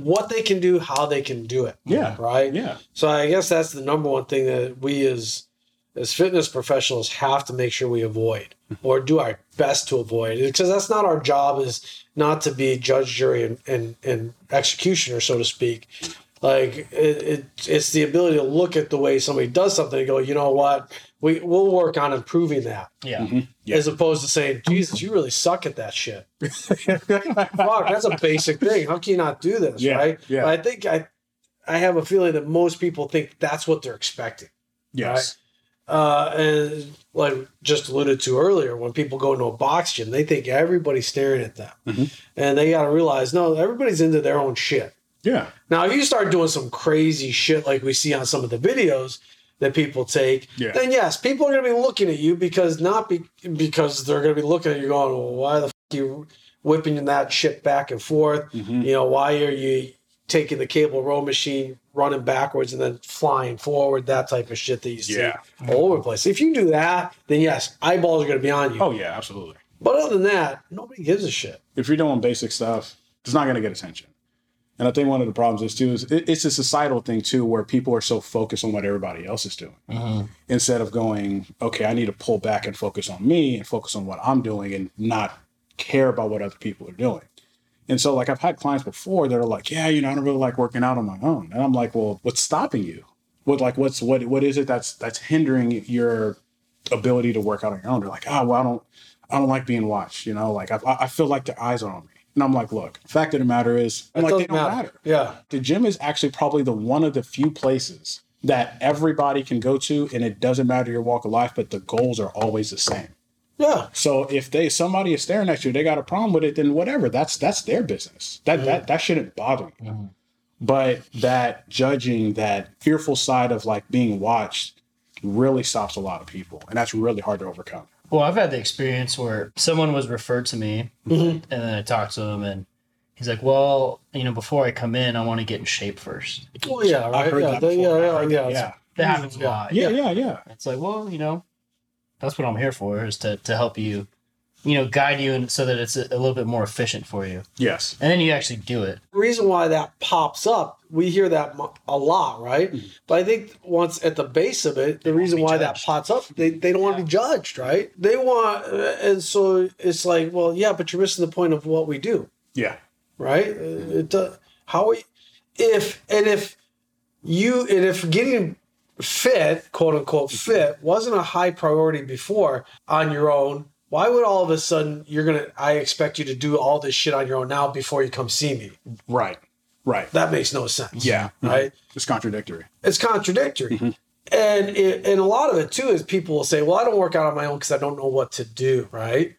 what 0.03 0.29
they 0.29 0.41
can 0.41 0.59
do, 0.59 0.79
how 0.79 1.05
they 1.05 1.21
can 1.21 1.45
do 1.45 1.65
it. 1.65 1.75
Yeah. 1.85 2.15
Right. 2.19 2.53
yeah 2.53 2.77
So 2.93 3.07
I 3.09 3.27
guess 3.27 3.49
that's 3.49 3.71
the 3.71 3.81
number 3.81 4.09
one 4.09 4.25
thing 4.25 4.45
that 4.45 4.79
we 4.79 5.05
as 5.07 5.45
as 5.95 6.13
fitness 6.13 6.47
professionals 6.47 7.11
have 7.13 7.43
to 7.45 7.53
make 7.53 7.73
sure 7.73 7.89
we 7.89 8.01
avoid 8.01 8.55
mm-hmm. 8.71 8.85
or 8.85 8.99
do 8.99 9.19
our 9.19 9.39
best 9.57 9.87
to 9.89 9.97
avoid 9.97 10.37
because 10.37 10.69
that's 10.69 10.89
not 10.89 11.03
our 11.03 11.19
job 11.19 11.59
is 11.59 12.05
not 12.15 12.41
to 12.41 12.51
be 12.51 12.77
judge 12.77 13.13
jury 13.13 13.43
and, 13.43 13.57
and, 13.67 13.95
and 14.03 14.33
executioner 14.51 15.19
so 15.19 15.37
to 15.37 15.43
speak 15.43 15.87
like 16.41 16.87
it, 16.91 17.23
it 17.23 17.45
it's 17.67 17.91
the 17.91 18.03
ability 18.03 18.37
to 18.37 18.43
look 18.43 18.75
at 18.77 18.89
the 18.89 18.97
way 18.97 19.19
somebody 19.19 19.47
does 19.47 19.75
something 19.75 19.99
and 19.99 20.07
go 20.07 20.19
you 20.19 20.33
know 20.33 20.51
what 20.51 20.91
we 21.21 21.39
we'll 21.41 21.71
work 21.71 21.97
on 21.97 22.13
improving 22.13 22.63
that 22.63 22.89
Yeah. 23.03 23.27
Yeah. 23.65 23.75
as 23.75 23.87
opposed 23.87 24.21
to 24.21 24.27
saying 24.29 24.61
jesus 24.67 25.01
you 25.01 25.11
really 25.11 25.31
suck 25.31 25.65
at 25.65 25.75
that 25.75 25.93
shit 25.93 26.25
fuck 26.41 27.87
that's 27.89 28.05
a 28.05 28.17
basic 28.21 28.59
thing 28.59 28.87
how 28.87 28.97
can 28.99 29.11
you 29.11 29.17
not 29.17 29.41
do 29.41 29.59
this 29.59 29.81
Yeah, 29.81 29.95
right 29.97 30.19
yeah. 30.27 30.45
i 30.45 30.57
think 30.57 30.85
i 30.85 31.07
i 31.67 31.77
have 31.77 31.97
a 31.97 32.05
feeling 32.05 32.33
that 32.33 32.47
most 32.47 32.79
people 32.79 33.07
think 33.07 33.37
that's 33.39 33.67
what 33.67 33.81
they're 33.81 33.95
expecting 33.95 34.49
yes 34.93 35.37
uh, 35.87 36.31
and 36.37 36.93
like 37.15 37.33
just 37.63 37.89
alluded 37.89 38.19
to 38.19 38.37
earlier, 38.37 38.77
when 38.77 38.93
people 38.93 39.17
go 39.17 39.33
into 39.33 39.45
a 39.45 39.51
box 39.51 39.93
gym, 39.93 40.11
they 40.11 40.23
think 40.23 40.47
everybody's 40.47 41.07
staring 41.07 41.41
at 41.41 41.55
them, 41.55 41.71
Mhm. 41.87 42.19
and 42.37 42.55
they 42.59 42.69
got 42.69 42.83
to 42.83 42.91
realize 42.91 43.33
no, 43.33 43.55
everybody's 43.55 43.99
into 43.99 44.21
their 44.21 44.37
own 44.39 44.53
shit. 44.53 44.93
Yeah 45.23 45.47
Now, 45.69 45.85
if 45.85 45.93
you 45.93 46.03
start 46.03 46.31
doing 46.31 46.47
some 46.47 46.69
crazy 46.69 47.31
shit 47.31 47.65
like 47.65 47.83
we 47.83 47.93
see 47.93 48.13
on 48.13 48.25
some 48.25 48.43
of 48.43 48.49
the 48.49 48.57
videos 48.57 49.19
that 49.59 49.73
people 49.73 50.05
take, 50.05 50.47
Yeah. 50.57 50.71
then 50.71 50.89
yes, 50.91 51.17
people 51.17 51.45
are 51.45 51.51
going 51.51 51.63
to 51.65 51.69
be 51.69 51.75
looking 51.75 52.09
at 52.09 52.17
you 52.19 52.35
because 52.35 52.79
not 52.79 53.09
be, 53.09 53.21
because 53.57 54.05
they're 54.05 54.21
going 54.21 54.33
to 54.35 54.41
be 54.41 54.47
looking 54.47 54.71
at 54.71 54.79
you 54.79 54.87
going, 54.87 55.11
well, 55.13 55.33
why 55.33 55.59
the 55.59 55.65
f- 55.67 55.73
you 55.91 56.27
whipping 56.63 57.03
that 57.05 57.31
shit 57.33 57.61
back 57.63 57.91
and 57.91 58.01
forth? 58.01 58.49
Mhm. 58.53 58.85
You 58.85 58.93
know, 58.93 59.05
why 59.05 59.33
are 59.43 59.51
you 59.51 59.91
taking 60.29 60.59
the 60.59 60.67
cable 60.67 61.03
row 61.03 61.21
machine, 61.21 61.77
running 61.93 62.21
backwards, 62.21 62.71
and 62.71 62.81
then 62.81 62.99
flying 63.03 63.57
forward, 63.57 64.05
that 64.05 64.29
type 64.29 64.49
of 64.51 64.57
shit 64.57 64.81
that 64.83 64.91
you 64.91 65.01
see 65.01 65.17
Yeah. 65.17 65.37
all 65.67 65.87
over 65.87 65.97
the 65.97 66.03
place. 66.03 66.25
If 66.25 66.39
you 66.39 66.53
do 66.53 66.69
that, 66.69 67.13
then 67.27 67.41
yes, 67.41 67.75
eyeballs 67.81 68.23
are 68.23 68.27
going 68.27 68.39
to 68.39 68.43
be 68.43 68.51
on 68.51 68.73
you. 68.75 68.79
Oh 68.81 68.91
yeah, 68.91 69.11
absolutely. 69.17 69.55
But 69.81 69.95
other 69.95 70.13
than 70.13 70.23
that, 70.23 70.61
nobody 70.71 71.03
gives 71.03 71.23
a 71.25 71.31
shit. 71.31 71.59
If 71.75 71.87
you're 71.87 71.97
doing 71.97 72.21
basic 72.21 72.51
stuff, 72.51 72.95
it's 73.25 73.33
not 73.33 73.43
going 73.45 73.55
to 73.55 73.61
get 73.61 73.71
attention. 73.71 74.07
And 74.79 74.87
I 74.87 74.91
think 74.91 75.09
one 75.09 75.19
of 75.19 75.27
the 75.27 75.33
problems 75.33 75.61
is 75.61 75.75
too 75.75 75.91
is 75.91 76.03
it's 76.09 76.45
a 76.45 76.51
societal 76.51 77.01
thing 77.01 77.21
too, 77.21 77.43
where 77.45 77.63
people 77.63 77.93
are 77.93 78.01
so 78.01 78.21
focused 78.21 78.63
on 78.63 78.71
what 78.71 78.85
everybody 78.85 79.25
else 79.25 79.45
is 79.45 79.57
doing 79.57 79.75
mm-hmm. 79.89 80.25
instead 80.47 80.79
of 80.79 80.91
going, 80.91 81.45
okay, 81.61 81.83
I 81.85 81.93
need 81.93 82.05
to 82.05 82.13
pull 82.13 82.37
back 82.37 82.65
and 82.65 82.77
focus 82.77 83.09
on 83.09 83.27
me 83.27 83.57
and 83.57 83.67
focus 83.67 83.95
on 83.95 84.05
what 84.05 84.19
I'm 84.23 84.41
doing 84.41 84.73
and 84.73 84.89
not 84.97 85.37
care 85.75 86.07
about 86.07 86.29
what 86.29 86.41
other 86.41 86.55
people 86.59 86.87
are 86.87 86.93
doing. 86.93 87.23
And 87.89 87.99
so, 87.99 88.13
like, 88.13 88.29
I've 88.29 88.39
had 88.39 88.57
clients 88.57 88.83
before 88.83 89.27
that 89.27 89.35
are 89.35 89.45
like, 89.45 89.71
yeah, 89.71 89.87
you 89.87 90.01
know, 90.01 90.11
I 90.11 90.15
don't 90.15 90.23
really 90.23 90.37
like 90.37 90.57
working 90.57 90.83
out 90.83 90.97
on 90.97 91.05
my 91.05 91.17
own. 91.21 91.49
And 91.51 91.61
I'm 91.61 91.73
like, 91.73 91.95
well, 91.95 92.19
what's 92.21 92.39
stopping 92.39 92.83
you? 92.83 93.03
What, 93.45 93.59
like, 93.59 93.77
what's, 93.77 94.01
what, 94.01 94.23
what 94.27 94.43
is 94.43 94.57
it 94.57 94.67
that's, 94.67 94.93
that's 94.93 95.17
hindering 95.17 95.71
your 95.85 96.37
ability 96.91 97.33
to 97.33 97.41
work 97.41 97.63
out 97.63 97.73
on 97.73 97.81
your 97.81 97.91
own? 97.91 98.01
They're 98.01 98.09
like, 98.09 98.27
oh, 98.27 98.45
well, 98.45 98.61
I 98.61 98.63
don't, 98.63 98.83
I 99.31 99.39
don't 99.39 99.49
like 99.49 99.65
being 99.65 99.87
watched, 99.87 100.27
you 100.27 100.35
know, 100.35 100.53
like, 100.53 100.71
I, 100.71 100.79
I 100.85 101.07
feel 101.07 101.25
like 101.25 101.45
the 101.45 101.61
eyes 101.61 101.81
are 101.81 101.91
on 101.91 102.03
me. 102.03 102.18
And 102.39 102.43
I'm 102.45 102.53
like, 102.53 102.71
look, 102.71 103.01
fact 103.05 103.33
of 103.33 103.41
the 103.41 103.45
matter 103.45 103.77
is, 103.77 104.11
I'm 104.15 104.23
It 104.23 104.31
like, 104.31 104.37
they 104.37 104.47
don't 104.47 104.55
matter. 104.55 104.75
matter. 104.75 104.99
Yeah. 105.03 105.35
The 105.49 105.59
gym 105.59 105.85
is 105.85 105.97
actually 105.99 106.31
probably 106.31 106.63
the 106.63 106.71
one 106.71 107.03
of 107.03 107.13
the 107.13 107.21
few 107.21 107.51
places 107.51 108.21
that 108.45 108.77
everybody 108.79 109.43
can 109.43 109.59
go 109.59 109.77
to 109.77 110.09
and 110.13 110.23
it 110.23 110.39
doesn't 110.39 110.65
matter 110.65 110.89
your 110.89 111.01
walk 111.01 111.25
of 111.25 111.31
life, 111.31 111.51
but 111.53 111.69
the 111.69 111.81
goals 111.81 112.17
are 112.17 112.29
always 112.29 112.69
the 112.69 112.77
same. 112.77 113.09
Yeah. 113.57 113.89
So 113.91 114.23
if 114.31 114.49
they 114.49 114.69
somebody 114.69 115.13
is 115.13 115.21
staring 115.21 115.49
at 115.49 115.65
you, 115.65 115.73
they 115.73 115.83
got 115.83 115.97
a 115.97 116.03
problem 116.03 116.31
with 116.31 116.45
it, 116.45 116.55
then 116.55 116.73
whatever. 116.73 117.09
That's 117.09 117.35
that's 117.35 117.63
their 117.63 117.83
business. 117.83 118.39
That 118.45 118.59
mm-hmm. 118.59 118.65
that 118.67 118.87
that 118.87 119.01
shouldn't 119.01 119.35
bother 119.35 119.73
you. 119.81 119.91
Mm-hmm. 119.91 120.05
But 120.61 121.11
that 121.15 121.67
judging, 121.67 122.35
that 122.35 122.69
fearful 122.79 123.17
side 123.17 123.51
of 123.51 123.65
like 123.65 123.83
being 123.91 124.21
watched, 124.21 124.81
really 125.23 125.63
stops 125.63 125.97
a 125.97 125.99
lot 125.99 126.21
of 126.21 126.27
people, 126.27 126.61
and 126.69 126.77
that's 126.77 126.93
really 126.93 127.19
hard 127.19 127.41
to 127.41 127.47
overcome. 127.47 127.87
Well, 128.11 128.21
I've 128.21 128.35
had 128.35 128.51
the 128.51 128.57
experience 128.57 129.17
where 129.17 129.51
someone 129.55 129.93
was 129.93 130.07
referred 130.07 130.45
to 130.47 130.57
me, 130.57 130.91
mm-hmm. 131.07 131.37
and 131.51 131.61
then 131.61 131.73
I 131.75 131.81
talked 131.81 132.13
to 132.15 132.21
him, 132.21 132.43
and 132.43 132.65
he's 133.15 133.27
like, 133.27 133.43
"Well, 133.43 134.01
you 134.13 134.23
know, 134.23 134.31
before 134.31 134.65
I 134.65 134.71
come 134.71 134.95
in, 134.95 135.15
I 135.15 135.23
want 135.23 135.39
to 135.39 135.45
get 135.45 135.59
in 135.59 135.65
shape 135.65 135.99
first. 135.99 136.47
Well, 136.67 136.85
yeah, 136.85 137.09
right. 137.09 137.31
heard 137.31 137.43
yeah, 137.43 137.51
that 137.51 137.61
they- 137.61 137.81
yeah, 137.81 137.97
yeah, 137.99 138.11
heard 138.19 138.31
yeah, 138.31 138.41
that, 138.41 138.49
it's- 138.51 138.73
That 138.95 139.05
happens 139.05 139.35
a 139.37 139.39
Yeah. 139.39 139.47
lot. 139.49 139.73
Yeah, 139.73 139.89
yeah, 139.89 140.11
yeah. 140.11 140.39
It's 140.47 140.65
like, 140.65 140.77
well, 140.79 141.09
you 141.09 141.19
know, 141.19 141.43
that's 142.19 142.37
what 142.37 142.45
I'm 142.47 142.57
here 142.57 142.71
for 142.73 143.05
is 143.05 143.17
to 143.19 143.37
to 143.37 143.55
help 143.55 143.77
you, 143.77 144.07
you 144.63 144.73
know, 144.75 144.85
guide 144.87 145.19
you, 145.21 145.33
and 145.33 145.49
so 145.49 145.65
that 145.65 145.77
it's 145.77 145.95
a, 145.95 146.01
a 146.11 146.17
little 146.17 146.33
bit 146.33 146.45
more 146.47 146.63
efficient 146.63 147.05
for 147.07 147.25
you, 147.25 147.43
Yes. 147.57 147.95
and 148.01 148.11
then 148.11 148.19
you 148.19 148.31
actually 148.31 148.57
do 148.57 148.83
it. 148.83 148.99
The 149.13 149.19
reason 149.19 149.47
why 149.47 149.67
that 149.69 149.97
pops 149.99 150.45
up, 150.45 150.79
we 150.91 151.09
hear 151.09 151.29
that 151.29 151.55
a 151.87 151.97
lot, 151.97 152.41
right? 152.41 152.71
Mm-hmm. 152.73 152.87
But 153.07 153.19
I 153.19 153.23
think 153.23 153.57
once 153.63 154.03
at 154.03 154.15
the 154.17 154.23
base 154.25 154.65
of 154.65 154.77
it, 154.77 155.03
the 155.03 155.13
reason 155.13 155.37
be 155.37 155.43
why 155.43 155.57
that 155.57 155.77
pops 155.77 156.09
up, 156.09 156.25
they, 156.35 156.49
they 156.49 156.71
don't 156.73 156.81
want 156.81 156.97
to 156.97 157.03
be 157.03 157.09
judged, 157.09 157.57
right? 157.57 157.91
They 157.97 158.17
want, 158.17 158.65
uh, 158.65 158.95
and 159.01 159.23
so 159.23 159.69
it's 159.79 160.05
like, 160.05 160.33
well, 160.33 160.53
yeah, 160.53 160.73
but 160.73 160.91
you're 160.91 161.01
missing 161.01 161.25
the 161.25 161.31
point 161.31 161.53
of 161.53 161.65
what 161.65 161.87
we 161.87 161.97
do, 161.97 162.29
Yeah. 162.53 162.75
right? 163.17 163.47
Uh, 163.47 163.99
It 163.99 164.09
does, 164.09 164.37
how 164.65 164.89
we, 164.89 165.03
if 165.55 166.03
and 166.09 166.27
if 166.27 166.57
you 167.23 167.61
and 167.61 167.85
if 167.85 168.09
getting 168.09 168.55
fit, 169.01 169.69
quote 169.71 169.95
unquote 169.95 170.31
fit, 170.31 170.77
wasn't 170.81 171.15
a 171.15 171.21
high 171.21 171.51
priority 171.51 172.01
before 172.01 172.65
on 172.87 173.11
your 173.11 173.31
own. 173.31 173.65
Why 173.89 174.07
would 174.07 174.23
all 174.23 174.43
of 174.43 174.49
a 174.49 174.57
sudden 174.57 175.03
you're 175.07 175.25
gonna? 175.25 175.47
I 175.57 175.73
expect 175.73 176.19
you 176.19 176.25
to 176.25 176.35
do 176.35 176.57
all 176.57 176.79
this 176.79 176.95
shit 176.95 177.13
on 177.13 177.27
your 177.27 177.37
own 177.37 177.47
now 177.47 177.67
before 177.67 178.03
you 178.03 178.09
come 178.09 178.29
see 178.29 178.53
me. 178.53 178.71
Right. 179.07 179.37
Right. 179.85 180.11
That 180.11 180.31
makes 180.31 180.53
no 180.53 180.67
sense. 180.67 181.05
Yeah. 181.05 181.25
Mm-hmm. 181.25 181.47
Right. 181.47 181.71
It's 181.95 182.05
contradictory. 182.05 182.65
It's 182.83 182.97
contradictory. 182.97 183.77
Mm-hmm. 183.77 183.89
And 184.31 184.69
it, 184.77 185.07
and 185.07 185.19
a 185.19 185.23
lot 185.23 185.49
of 185.49 185.57
it 185.57 185.71
too 185.71 185.87
is 185.87 186.03
people 186.03 186.35
will 186.35 186.43
say, 186.43 186.61
"Well, 186.61 186.77
I 186.77 186.83
don't 186.83 186.97
work 186.97 187.15
out 187.15 187.25
on 187.25 187.35
my 187.35 187.45
own 187.45 187.57
because 187.57 187.71
I 187.71 187.79
don't 187.79 187.97
know 187.97 188.07
what 188.07 188.31
to 188.33 188.45
do." 188.45 188.87
Right. 188.91 189.35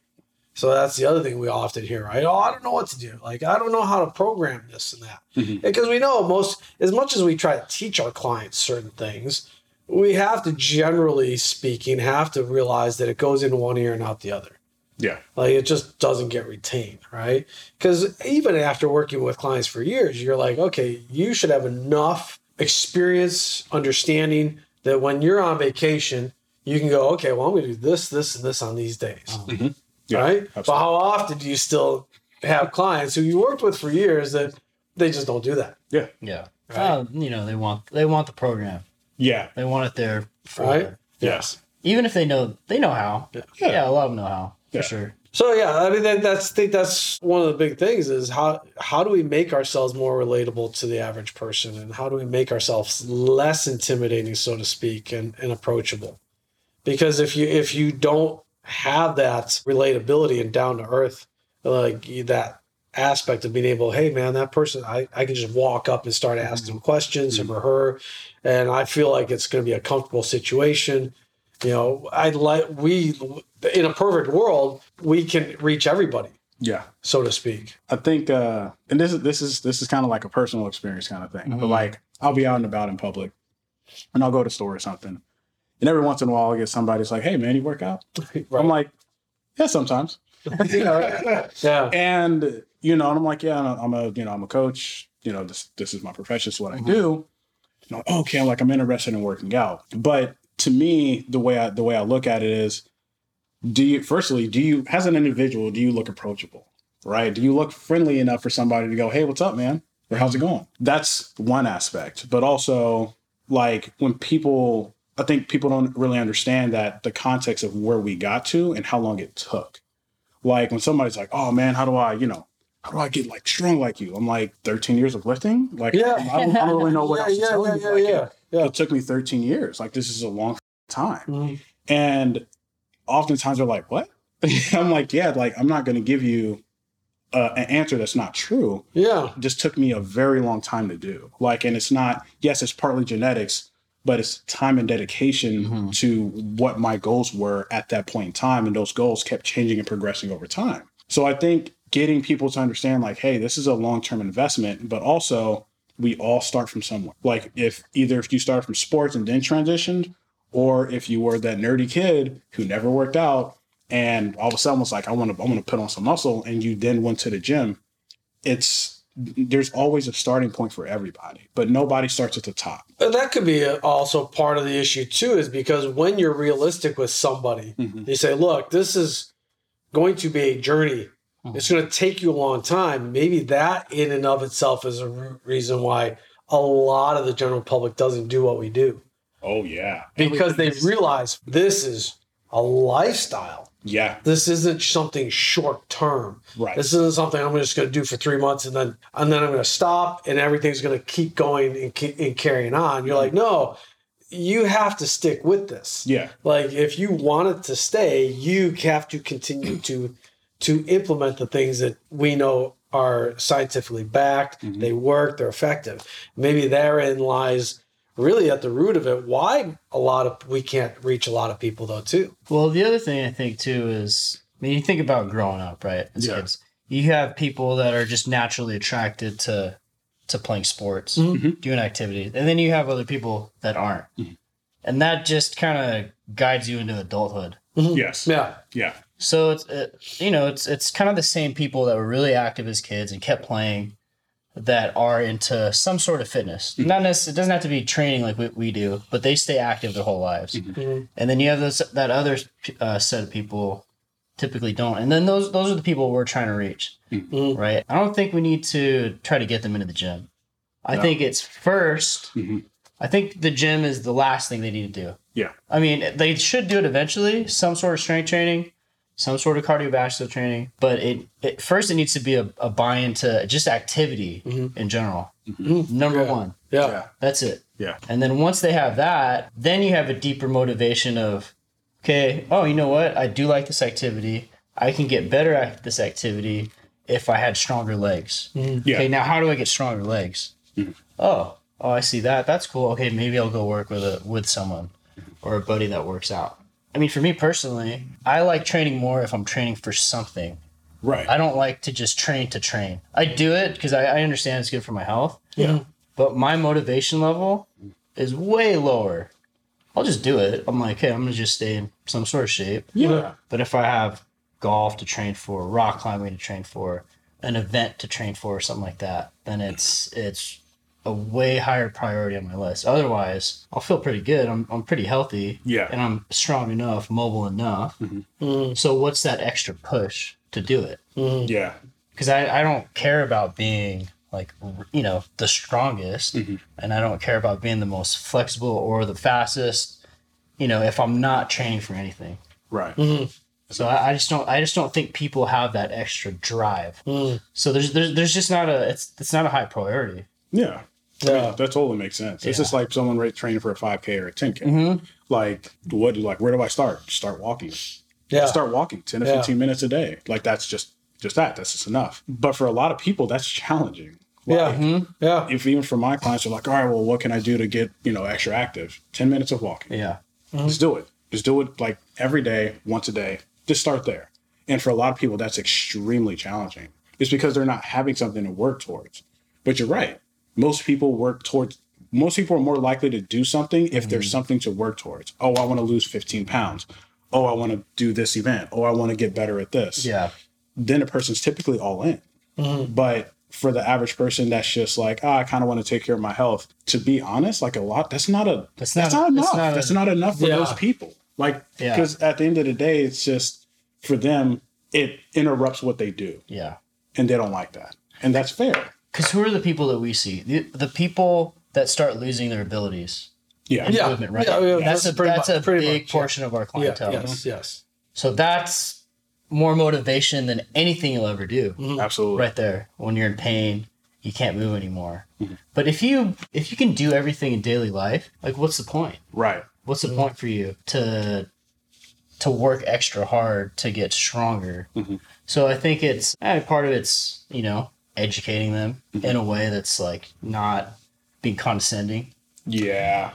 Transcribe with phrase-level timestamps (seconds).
[0.55, 2.25] So that's the other thing we often hear, right?
[2.25, 3.19] Oh, I don't know what to do.
[3.23, 5.23] Like I don't know how to program this and that.
[5.37, 5.59] Mm-hmm.
[5.59, 9.49] Because we know most, as much as we try to teach our clients certain things,
[9.91, 14.03] we have to, generally speaking, have to realize that it goes in one ear and
[14.03, 14.57] out the other.
[14.99, 15.19] Yeah.
[15.37, 17.47] Like it just doesn't get retained, right?
[17.79, 22.39] Because even after working with clients for years, you're like, okay, you should have enough
[22.59, 26.33] experience, understanding that when you're on vacation,
[26.65, 28.97] you can go, okay, well, I'm going to do this, this, and this on these
[28.99, 29.39] days,
[30.09, 30.19] Yeah.
[30.21, 30.49] right?
[30.55, 32.07] But how often do you still
[32.43, 34.55] have clients who you worked with for years that
[34.97, 36.07] they just don't do that, Yeah.
[36.21, 36.79] Yeah, Right.
[36.79, 38.85] Uh, you know, they want they want the program.
[39.21, 39.49] Yeah.
[39.55, 40.95] They want it there for right?
[41.21, 41.59] Yes.
[41.83, 43.29] even if they know they know how.
[43.61, 44.83] Yeah, a lot of them know how for Yeah.
[44.83, 45.15] sure.
[45.33, 48.31] So yeah, I mean that, that's I think that's one of the big things is
[48.31, 52.17] how how do we make ourselves more relatable to the average person and how do
[52.17, 56.19] we make ourselves less intimidating, so to speak, and, and approachable?
[56.83, 61.27] Because if you if you don't have that relatability and down to earth,
[61.63, 62.60] like that
[62.95, 66.15] aspect of being able, hey man, that person I, I can just walk up and
[66.15, 68.01] start asking them questions him or her,
[68.45, 71.15] and I feel like it's gonna be a comfortable situation.
[71.63, 73.15] You know, I'd like we
[73.75, 76.85] in a perfect world, we can reach everybody, Yeah.
[77.03, 77.77] so to speak.
[77.91, 80.67] I think, uh, and this is this is this is kind of like a personal
[80.67, 81.51] experience kind of thing.
[81.51, 81.71] But Mhm.
[81.71, 83.31] like, I'll be out and about in public,
[84.15, 85.21] and I'll go to a store or something,
[85.81, 88.05] and every once in a while, I get somebody's like, "Hey, man, you work out?"
[88.53, 88.91] I'm like,
[89.59, 90.19] "Yeah, sometimes."
[90.71, 91.91] yeah.
[91.93, 95.09] And you know, and I'm like, "Yeah, I'm a you know I'm a coach.
[95.23, 96.49] You know, this this is my profession.
[96.49, 96.91] This is what I mm-hmm.
[96.91, 97.27] do."
[97.89, 101.59] You know, okay, I'm like I'm interested in working out, but to me, the way
[101.59, 102.83] I the way I look at it is,
[103.67, 106.67] do you firstly do you as an individual do you look approachable?
[107.05, 107.33] right?
[107.33, 109.83] Do you look friendly enough for somebody to go, hey, what's up, man?
[110.11, 110.67] Or how's it going?
[110.79, 112.29] That's one aspect.
[112.31, 113.17] But also,
[113.49, 118.17] like when people, I think people don't really understand that the context of where we
[118.17, 119.81] got to and how long it took.
[120.43, 122.47] Like when somebody's like, oh man, how do I, you know,
[122.85, 124.15] how do I get like strong like you?
[124.15, 125.69] I'm like 13 years of lifting.
[125.73, 126.15] Like, Yeah.
[126.33, 127.81] I, don't, I don't really know what yeah, else to yeah, tell yeah, you.
[127.83, 128.65] yeah, Like, yeah, it- yeah.
[128.67, 129.79] It took me 13 years.
[129.81, 130.59] Like this is a long
[130.89, 131.21] time.
[131.27, 131.61] Mhm.
[131.89, 132.47] And
[133.07, 134.09] oftentimes they're like, what?
[134.73, 136.63] I'm like, yeah, like I'm not going to give you
[137.33, 138.85] uh, an answer that's not true.
[138.93, 139.27] Yeah.
[139.37, 141.31] It just took me a very long time to do.
[141.39, 143.71] Like, and it's not, yes, it's partly genetics,
[144.05, 145.95] but it's time and dedication Mhm.
[145.99, 148.67] to what my goals were at that point in time.
[148.67, 150.89] And those goals kept changing and progressing over time.
[151.09, 154.89] So I think getting people to understand, like, hey, this is a long term investment,
[154.89, 155.67] but also
[155.99, 157.15] we all start from somewhere.
[157.23, 160.15] Like, if either if you started from sports and then transitioned,
[160.53, 163.57] or if you were that nerdy kid who never worked out
[163.91, 165.89] and all of a sudden was like, I want to, I want to put on
[165.89, 167.79] some muscle, and you then went to the gym,
[168.45, 172.85] it's there's always a starting point for everybody, but nobody starts at the top.
[173.01, 176.97] And that could be also part of the issue too, is because when you're realistic
[176.97, 178.07] with somebody, Mhm.
[178.09, 179.33] you say, "Look, this is
[179.93, 181.09] going to be a journey.
[181.45, 185.01] It's going to take you a long time." Maybe that in and of itself is
[185.01, 185.09] a
[185.45, 186.17] reason why
[186.49, 189.01] a lot of the general public doesn't do what we do
[189.43, 192.17] Oh yeah, because they realize this is
[192.53, 193.71] a lifestyle.
[193.85, 196.43] yeah, This isn't something short term.
[196.59, 196.77] right.
[196.77, 199.43] This isn't something I'm just going to do for three months and then and then
[199.43, 203.07] I'm going to stop and everything's going to keep going and, keep, and carrying on.
[203.07, 203.77] You're like, no,
[204.29, 206.05] you have to stick with this.
[206.07, 210.15] yeah, Like if you want it to stay, you have to continue to
[210.61, 214.63] to implement the things that we know are scientifically backed.
[214.63, 214.81] Mhm.
[214.81, 215.37] They work.
[215.39, 216.07] They're effective.
[216.37, 217.81] Maybe therein lies
[218.17, 219.25] really at the root of it.
[219.27, 222.37] Why a lot of we can't reach a lot of people though too.
[222.49, 225.85] Well, the other thing I think too is, I mean, you think about growing up,
[225.85, 226.09] right?
[226.15, 226.37] As Yeah.
[226.37, 229.77] kids, you have people that are just naturally attracted to
[230.27, 231.61] to playing sports, Mhm.
[231.61, 234.37] doing activities, and then you have other people that aren't, Mhm.
[234.85, 235.77] and that just kind
[236.07, 237.57] of guides you into adulthood.
[237.75, 238.55] yes, Yeah.
[238.73, 242.07] yeah, So it's it, you know it's it's kind of the same people that were
[242.09, 243.97] really active as kids and kept playing
[244.57, 246.77] that are into some sort of fitness.
[246.79, 249.59] Not necessarily, it doesn't have to be training like we, we do, but they stay
[249.59, 250.55] active their whole lives.
[250.55, 251.07] Mhm.
[251.17, 252.39] And then you have this that other
[252.81, 253.85] uh, set of people
[254.39, 254.97] typically don't.
[254.99, 257.59] And then those those are the people we're trying to reach, Mhm.
[257.59, 257.85] right?
[257.91, 260.31] I don't think we need to try to get them into the gym.
[260.85, 261.03] I No.
[261.03, 262.65] think it's 1st Mhm.
[262.99, 265.15] I think the gym is the last thing they need to do.
[265.35, 265.51] Yeah.
[265.71, 268.73] I mean, they should do it eventually, some sort of strength training,
[269.21, 272.71] some sort of cardiovascular training, but it, it first it needs to be a, a
[272.71, 274.75] buy into just activity Mhm.
[274.77, 275.33] in general.
[275.47, 275.91] Mhm.
[275.91, 276.33] Number Yeah.
[276.33, 276.55] one.
[276.71, 276.87] Yeah.
[276.89, 277.63] yeah, That's it.
[277.77, 277.97] Yeah.
[278.09, 281.55] And then once they have that, then you have a deeper motivation of,
[282.03, 283.15] okay, oh, you know what?
[283.17, 284.49] I do like this activity.
[284.79, 286.71] I can get better at this activity
[287.07, 288.49] if I had stronger legs.
[288.55, 290.53] yeah, Okay, now how do I get stronger legs?
[290.79, 290.95] Mhm.
[291.19, 292.47] Oh, oh, I see that.
[292.47, 292.93] That's cool.
[292.93, 294.89] Okay, maybe I'll go work with a with someone
[295.43, 296.60] or a buddy that works out.
[296.95, 300.59] I mean, for me personally, I like training more if I'm training for something.
[301.03, 301.29] right.
[301.29, 303.01] I don't like to just train to train.
[303.15, 305.67] I do it because I, I understand it's good for my health Yeah.
[305.69, 305.83] Mm-hmm.
[306.17, 307.69] but my motivation level
[308.17, 309.31] is way lower.
[309.97, 310.65] I'll just do it.
[310.69, 312.91] I'm like, hey, I'm gonna just stay in some sort of shape.
[312.95, 314.25] yeah, But if I have
[314.61, 317.05] golf to train for, rock climbing to train for,
[317.43, 320.61] an event to train for, or something like that, then it's it's
[321.07, 322.85] a way higher priority on my list.
[322.87, 324.49] Otherwise, I'll feel pretty good.
[324.49, 327.99] I'm I'm pretty healthy yeah, and I'm strong enough, mobile enough.
[328.01, 328.77] Mhm.
[328.77, 331.01] So what's that extra push to do it?
[331.17, 331.49] Mhm.
[331.49, 331.73] yeah,
[332.11, 334.53] because I, I don't care about being like
[334.93, 336.61] you know the strongest Mhm.
[336.79, 340.07] and i don't care about being the most flexible or the fastest
[340.57, 342.39] you know if i'm not training for anything
[342.71, 342.95] right.
[342.97, 343.37] Mhm.
[343.71, 347.41] so I, I just don't i just don't think people have that extra drive Mhm.
[347.55, 350.83] so there's there's, there's just not a it's it's not a high priority Yeah,
[351.23, 351.51] Yeah.
[351.51, 352.45] that totally makes sense.
[352.47, 354.63] It's just like someone ra- training for a 5K or a 10K.
[354.63, 355.05] mm-hmm.
[355.29, 356.17] Like, what?
[356.17, 357.11] Like, where do I start?
[357.11, 357.73] Start walking.
[358.31, 358.47] Yeah.
[358.47, 359.37] Start walking 10 to Yeah.
[359.37, 360.19] 15 minutes a day.
[360.29, 361.57] Like, that's just just that.
[361.57, 362.23] That's just enough.
[362.29, 364.19] But for a lot of people, that's challenging.
[364.47, 364.73] Yeah.
[364.73, 365.13] Mm-hmm.
[365.21, 365.47] Yeah.
[365.51, 367.67] If even for my clients, are like, all right, well, what can I do to
[367.67, 369.01] get you know extra active?
[369.13, 369.99] 10 minutes of walking.
[369.99, 370.19] yeah
[370.55, 371.07] Just do it.
[371.31, 373.41] Just do it like every day, once a day.
[373.67, 374.31] Just start there.
[374.67, 376.89] And for a lot of people, that's extremely challenging.
[377.19, 379.23] It's because they're not having something to work towards.
[379.65, 380.20] But you're right.
[380.57, 381.79] Most people work towards,
[382.13, 385.33] most people are more likely to do something if there's something to work towards.
[385.41, 386.87] Oh, I want to lose 15 pounds.
[387.33, 388.69] Oh, I want to do this event.
[388.73, 390.05] Oh, I want to get better at this.
[390.05, 390.31] yeah
[390.77, 392.21] Then a person's typically all in.
[392.59, 392.95] Mhm.
[392.95, 396.05] But for the average person that's just like, oh, I kind of want to take
[396.05, 396.69] care of my health.
[396.87, 399.57] To be honest, like a lot, that's not a That's that's not- not, that's enough.
[399.57, 400.57] not a- that's not enough for Yeah.
[400.57, 401.15] those people.
[401.37, 401.95] Like, Yeah.
[401.97, 403.67] because at the end of the day, it's just
[404.03, 404.61] for them,
[404.93, 406.75] it interrupts what they do, yeah
[407.17, 408.95] and they don't like that, and that's fair.
[409.13, 412.63] Because who are the people that we see the, the people that start losing their
[412.63, 413.31] abilities
[413.69, 414.09] Yeah, and Yeah.
[414.09, 416.19] movement right Yeah, yeah, that's, that's a pretty that's much- a pretty big much, yeah.
[416.21, 416.67] portion of our Yeah.
[416.67, 417.47] clientele Yes.
[417.47, 417.85] Yes.
[418.13, 419.03] So that's
[419.51, 421.75] more motivation than anything you'll ever do.
[422.01, 422.41] absolutely.
[422.41, 422.89] Right there.
[422.99, 423.87] When you're in pain,
[424.23, 425.27] you can't move anymore.
[425.41, 425.55] Mm-hmm.
[425.75, 429.17] But if you if you can do everything in daily life, like what's the point?
[429.33, 429.63] Right.
[429.85, 430.17] What's the Mm-hmm.
[430.19, 431.49] point for you to
[432.41, 434.89] to work extra hard to get stronger?
[434.97, 435.21] Mhm.
[435.47, 439.27] So I think it's eh, part of it's, you know, educating them Mm-hmm.
[439.27, 440.91] in a way that's like not
[441.43, 442.33] being condescending.
[442.67, 443.33] Yeah.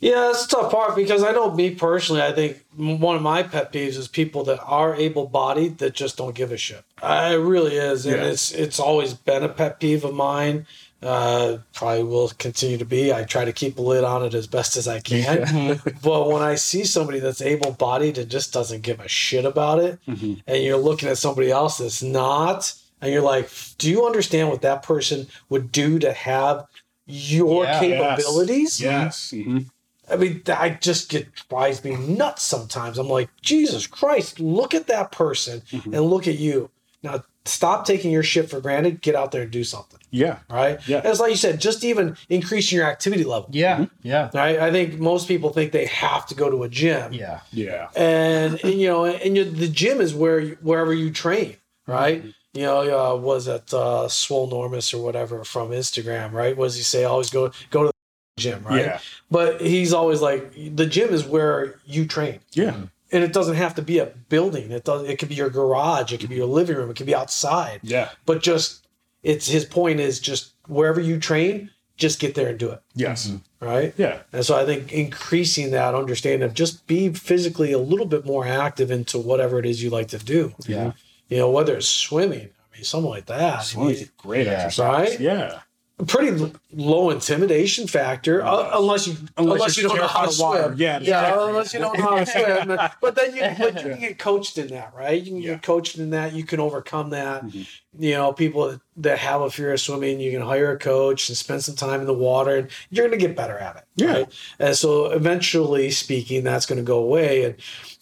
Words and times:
Yeah, 0.00 0.30
it's 0.30 0.46
a 0.46 0.48
tough 0.48 0.72
part 0.72 0.96
because 0.96 1.22
I 1.22 1.30
know 1.30 1.52
me 1.54 1.70
personally. 1.76 2.22
I 2.22 2.32
think 2.32 2.64
one 2.76 3.14
of 3.14 3.22
my 3.22 3.42
pet 3.44 3.72
peeves 3.72 3.96
is 3.98 4.08
people 4.08 4.42
that 4.44 4.60
are 4.64 4.96
able-bodied 4.96 5.78
that 5.78 5.94
just 5.94 6.16
don't 6.16 6.34
give 6.34 6.50
a 6.50 6.56
shit. 6.56 6.82
I, 7.00 7.34
it 7.34 7.36
really 7.36 7.76
is, 7.76 8.04
and 8.06 8.16
Yeah. 8.16 8.24
it's 8.24 8.50
it's 8.50 8.80
always 8.80 9.14
been 9.14 9.44
a 9.44 9.48
pet 9.48 9.78
peeve 9.78 10.04
of 10.04 10.12
mine. 10.14 10.66
Uh, 11.00 11.58
probably 11.72 12.04
will 12.04 12.28
continue 12.38 12.78
to 12.78 12.84
be. 12.84 13.12
I 13.12 13.24
try 13.24 13.44
to 13.44 13.52
keep 13.52 13.76
a 13.78 13.82
lid 13.82 14.02
on 14.04 14.24
it 14.24 14.34
as 14.34 14.46
best 14.48 14.76
as 14.76 14.86
I 14.88 14.98
can. 15.12 15.80
but 16.02 16.28
when 16.28 16.42
I 16.42 16.54
see 16.56 16.84
somebody 16.84 17.18
that's 17.20 17.42
able-bodied 17.42 18.18
and 18.18 18.30
just 18.30 18.52
doesn't 18.52 18.82
give 18.82 18.98
a 19.00 19.08
shit 19.08 19.44
about 19.44 19.78
it, 19.80 19.98
Mhm. 20.08 20.42
and 20.46 20.62
you're 20.64 20.76
looking 20.78 21.08
at 21.08 21.18
somebody 21.18 21.50
else 21.50 21.78
that's 21.78 22.02
not, 22.02 22.72
and 23.02 23.12
you're 23.12 23.20
like, 23.20 23.50
do 23.76 23.90
you 23.90 24.06
understand 24.06 24.48
what 24.48 24.62
that 24.62 24.82
person 24.82 25.26
would 25.50 25.70
do 25.72 25.98
to 25.98 26.12
have 26.12 26.64
your 27.06 27.64
Yeah. 27.64 27.78
capabilities? 27.80 28.80
Yes. 28.80 29.32
Mhm. 29.34 29.66
I 30.10 30.16
mean, 30.16 30.42
I 30.48 30.70
just 30.70 31.08
get 31.08 31.28
drives 31.48 31.82
me 31.84 31.96
nuts 31.96 32.42
sometimes. 32.42 32.98
I'm 32.98 33.08
like, 33.08 33.28
Jesus 33.42 33.86
Christ, 33.86 34.40
look 34.40 34.72
at 34.74 34.86
that 34.86 35.12
person 35.12 35.62
Mm-hmm. 35.70 35.94
and 35.94 36.04
look 36.04 36.26
at 36.28 36.38
you. 36.38 36.70
Now, 37.02 37.24
stop 37.44 37.84
taking 37.86 38.12
your 38.12 38.22
shit 38.22 38.48
for 38.50 38.60
granted. 38.60 39.00
Get 39.00 39.14
out 39.16 39.32
there 39.32 39.42
and 39.42 39.50
do 39.50 39.64
something. 39.64 39.98
Yeah. 40.10 40.38
Right? 40.50 40.78
Yeah. 40.86 40.98
And 40.98 41.06
it's 41.06 41.18
like 41.20 41.30
you 41.30 41.36
said, 41.36 41.60
just 41.60 41.82
even 41.82 42.16
increasing 42.28 42.76
your 42.76 42.86
activity 42.86 43.24
level. 43.24 43.48
Yeah. 43.52 43.86
Yeah. 44.02 44.30
Right? 44.34 44.58
I 44.58 44.70
think 44.70 44.98
most 45.00 45.26
people 45.26 45.50
think 45.50 45.72
they 45.72 45.86
have 45.86 46.26
to 46.26 46.34
go 46.34 46.50
to 46.50 46.62
a 46.64 46.68
gym. 46.68 47.12
Yeah. 47.12 47.40
Yeah. 47.50 47.88
And, 47.96 48.60
and 48.62 48.74
you 48.74 48.86
know, 48.88 49.06
and 49.06 49.36
you, 49.36 49.44
the 49.44 49.68
gym 49.68 50.00
is 50.00 50.14
where 50.14 50.38
you, 50.38 50.58
wherever 50.60 50.92
you 50.92 51.10
train, 51.10 51.56
right? 51.86 52.20
Mm-hmm. 52.20 52.30
You 52.54 52.62
know, 52.64 53.12
uh, 53.14 53.16
was 53.16 53.48
it 53.48 53.72
uh, 53.72 54.08
Swole 54.08 54.50
Normus 54.50 54.92
or 54.92 55.02
whatever 55.02 55.42
from 55.44 55.70
Instagram, 55.70 56.32
right? 56.32 56.54
What 56.56 56.66
does 56.66 56.76
he 56.76 56.82
say? 56.82 57.04
Always 57.04 57.30
go 57.30 57.50
go 57.70 57.84
to 57.84 57.88
the 57.88 58.42
gym, 58.42 58.62
right? 58.64 58.80
Yeah. 58.80 59.00
But 59.30 59.60
he's 59.62 59.92
always 59.94 60.20
like, 60.20 60.52
the 60.76 60.84
gym 60.86 61.14
is 61.14 61.24
where 61.24 61.80
you 61.86 62.06
train, 62.06 62.40
Yeah. 62.52 62.76
and 63.10 63.24
it 63.24 63.32
doesn't 63.32 63.56
have 63.56 63.74
to 63.76 63.82
be 63.82 63.98
a 63.98 64.06
building. 64.28 64.70
It 64.70 64.84
does. 64.84 65.08
It 65.08 65.18
could 65.18 65.30
be 65.30 65.34
your 65.34 65.48
garage. 65.48 66.12
It 66.12 66.20
could 66.20 66.28
be 66.28 66.36
your 66.36 66.46
living 66.46 66.76
room. 66.76 66.90
It 66.90 66.96
could 66.96 67.06
be 67.06 67.14
outside. 67.14 67.80
Yeah. 67.82 68.10
But 68.26 68.42
just, 68.42 68.86
it's 69.22 69.46
his 69.48 69.64
point 69.64 70.00
is 70.00 70.20
just 70.20 70.52
wherever 70.68 71.00
you 71.00 71.18
train, 71.18 71.70
just 71.96 72.20
get 72.20 72.34
there 72.34 72.48
and 72.48 72.58
do 72.58 72.70
it, 72.70 72.82
Yes. 72.94 73.32
right? 73.60 73.94
Yeah. 73.96 74.18
And 74.32 74.44
so 74.44 74.56
I 74.60 74.66
think 74.66 74.92
increasing 74.92 75.70
that 75.70 75.94
understanding 75.94 76.42
of 76.42 76.52
just 76.52 76.86
be 76.86 77.08
physically 77.14 77.72
a 77.72 77.78
little 77.78 78.06
bit 78.06 78.26
more 78.26 78.46
active 78.46 78.90
into 78.90 79.18
whatever 79.18 79.58
it 79.58 79.64
is 79.64 79.82
you 79.82 79.88
like 79.88 80.08
to 80.08 80.18
do. 80.18 80.52
Yeah. 80.66 80.92
You 81.32 81.38
know, 81.38 81.50
whether 81.50 81.76
it's 81.76 81.88
swimming, 81.88 82.50
I 82.50 82.76
mean, 82.76 82.84
something 82.84 83.08
like 83.10 83.26
that. 83.26 83.58
I 83.60 83.62
Swimming's 83.62 84.00
mean, 84.00 84.08
a 84.18 84.22
great 84.22 84.46
Yeah. 84.46 84.52
exercise. 84.52 85.10
Right? 85.10 85.20
Yeah. 85.20 85.60
Pretty 86.06 86.52
low 86.72 87.10
intimidation 87.10 87.86
factor, 87.86 88.42
uh, 88.42 88.70
unless 88.78 89.06
you 89.06 89.16
unless, 89.36 89.76
you 89.76 89.82
you're 89.82 89.90
don't 89.90 89.98
know 89.98 90.06
how 90.08 90.26
to 90.26 90.42
water. 90.42 90.62
swim. 90.64 90.78
Yeah, 90.78 90.86
yeah, 90.94 90.98
exactly. 90.98 91.48
unless 91.48 91.74
you 91.74 91.80
don't 91.80 91.98
know 91.98 92.04
how 92.04 92.16
to 92.24 92.26
swim. 92.66 92.78
But 93.00 93.14
then 93.14 93.36
you 93.36 93.42
but 93.58 93.74
you 93.84 93.90
can 93.90 94.00
get 94.00 94.18
coached 94.18 94.58
in 94.58 94.68
that, 94.68 94.92
right? 94.96 95.22
You 95.22 95.32
can 95.32 95.36
Yeah. 95.36 95.42
Mm-hmm. 95.50 95.54
get 95.56 95.62
coached 95.62 95.98
in 95.98 96.10
that. 96.10 96.32
You 96.32 96.44
can 96.44 96.60
overcome 96.60 97.10
that. 97.10 97.44
You 97.54 98.12
know, 98.12 98.32
people 98.32 98.78
that 98.96 99.18
have 99.18 99.42
a 99.42 99.50
fear 99.50 99.72
of 99.74 99.80
swimming, 99.80 100.18
you 100.18 100.32
can 100.32 100.40
hire 100.40 100.72
a 100.72 100.78
coach 100.78 101.28
and 101.28 101.36
spend 101.36 101.62
some 101.62 101.74
time 101.76 102.00
in 102.00 102.06
the 102.06 102.14
water, 102.14 102.56
and 102.56 102.68
you're 102.90 103.06
going 103.06 103.18
to 103.18 103.26
get 103.26 103.36
better 103.36 103.58
at 103.58 103.76
it. 103.76 103.84
Yeah. 103.96 104.12
Right? 104.12 104.34
And 104.58 104.76
so, 104.76 105.06
eventually 105.12 105.90
speaking, 105.90 106.42
that's 106.42 106.66
going 106.66 106.78
to 106.78 106.82
go 106.84 106.98
away, 106.98 107.44
and 107.44 107.54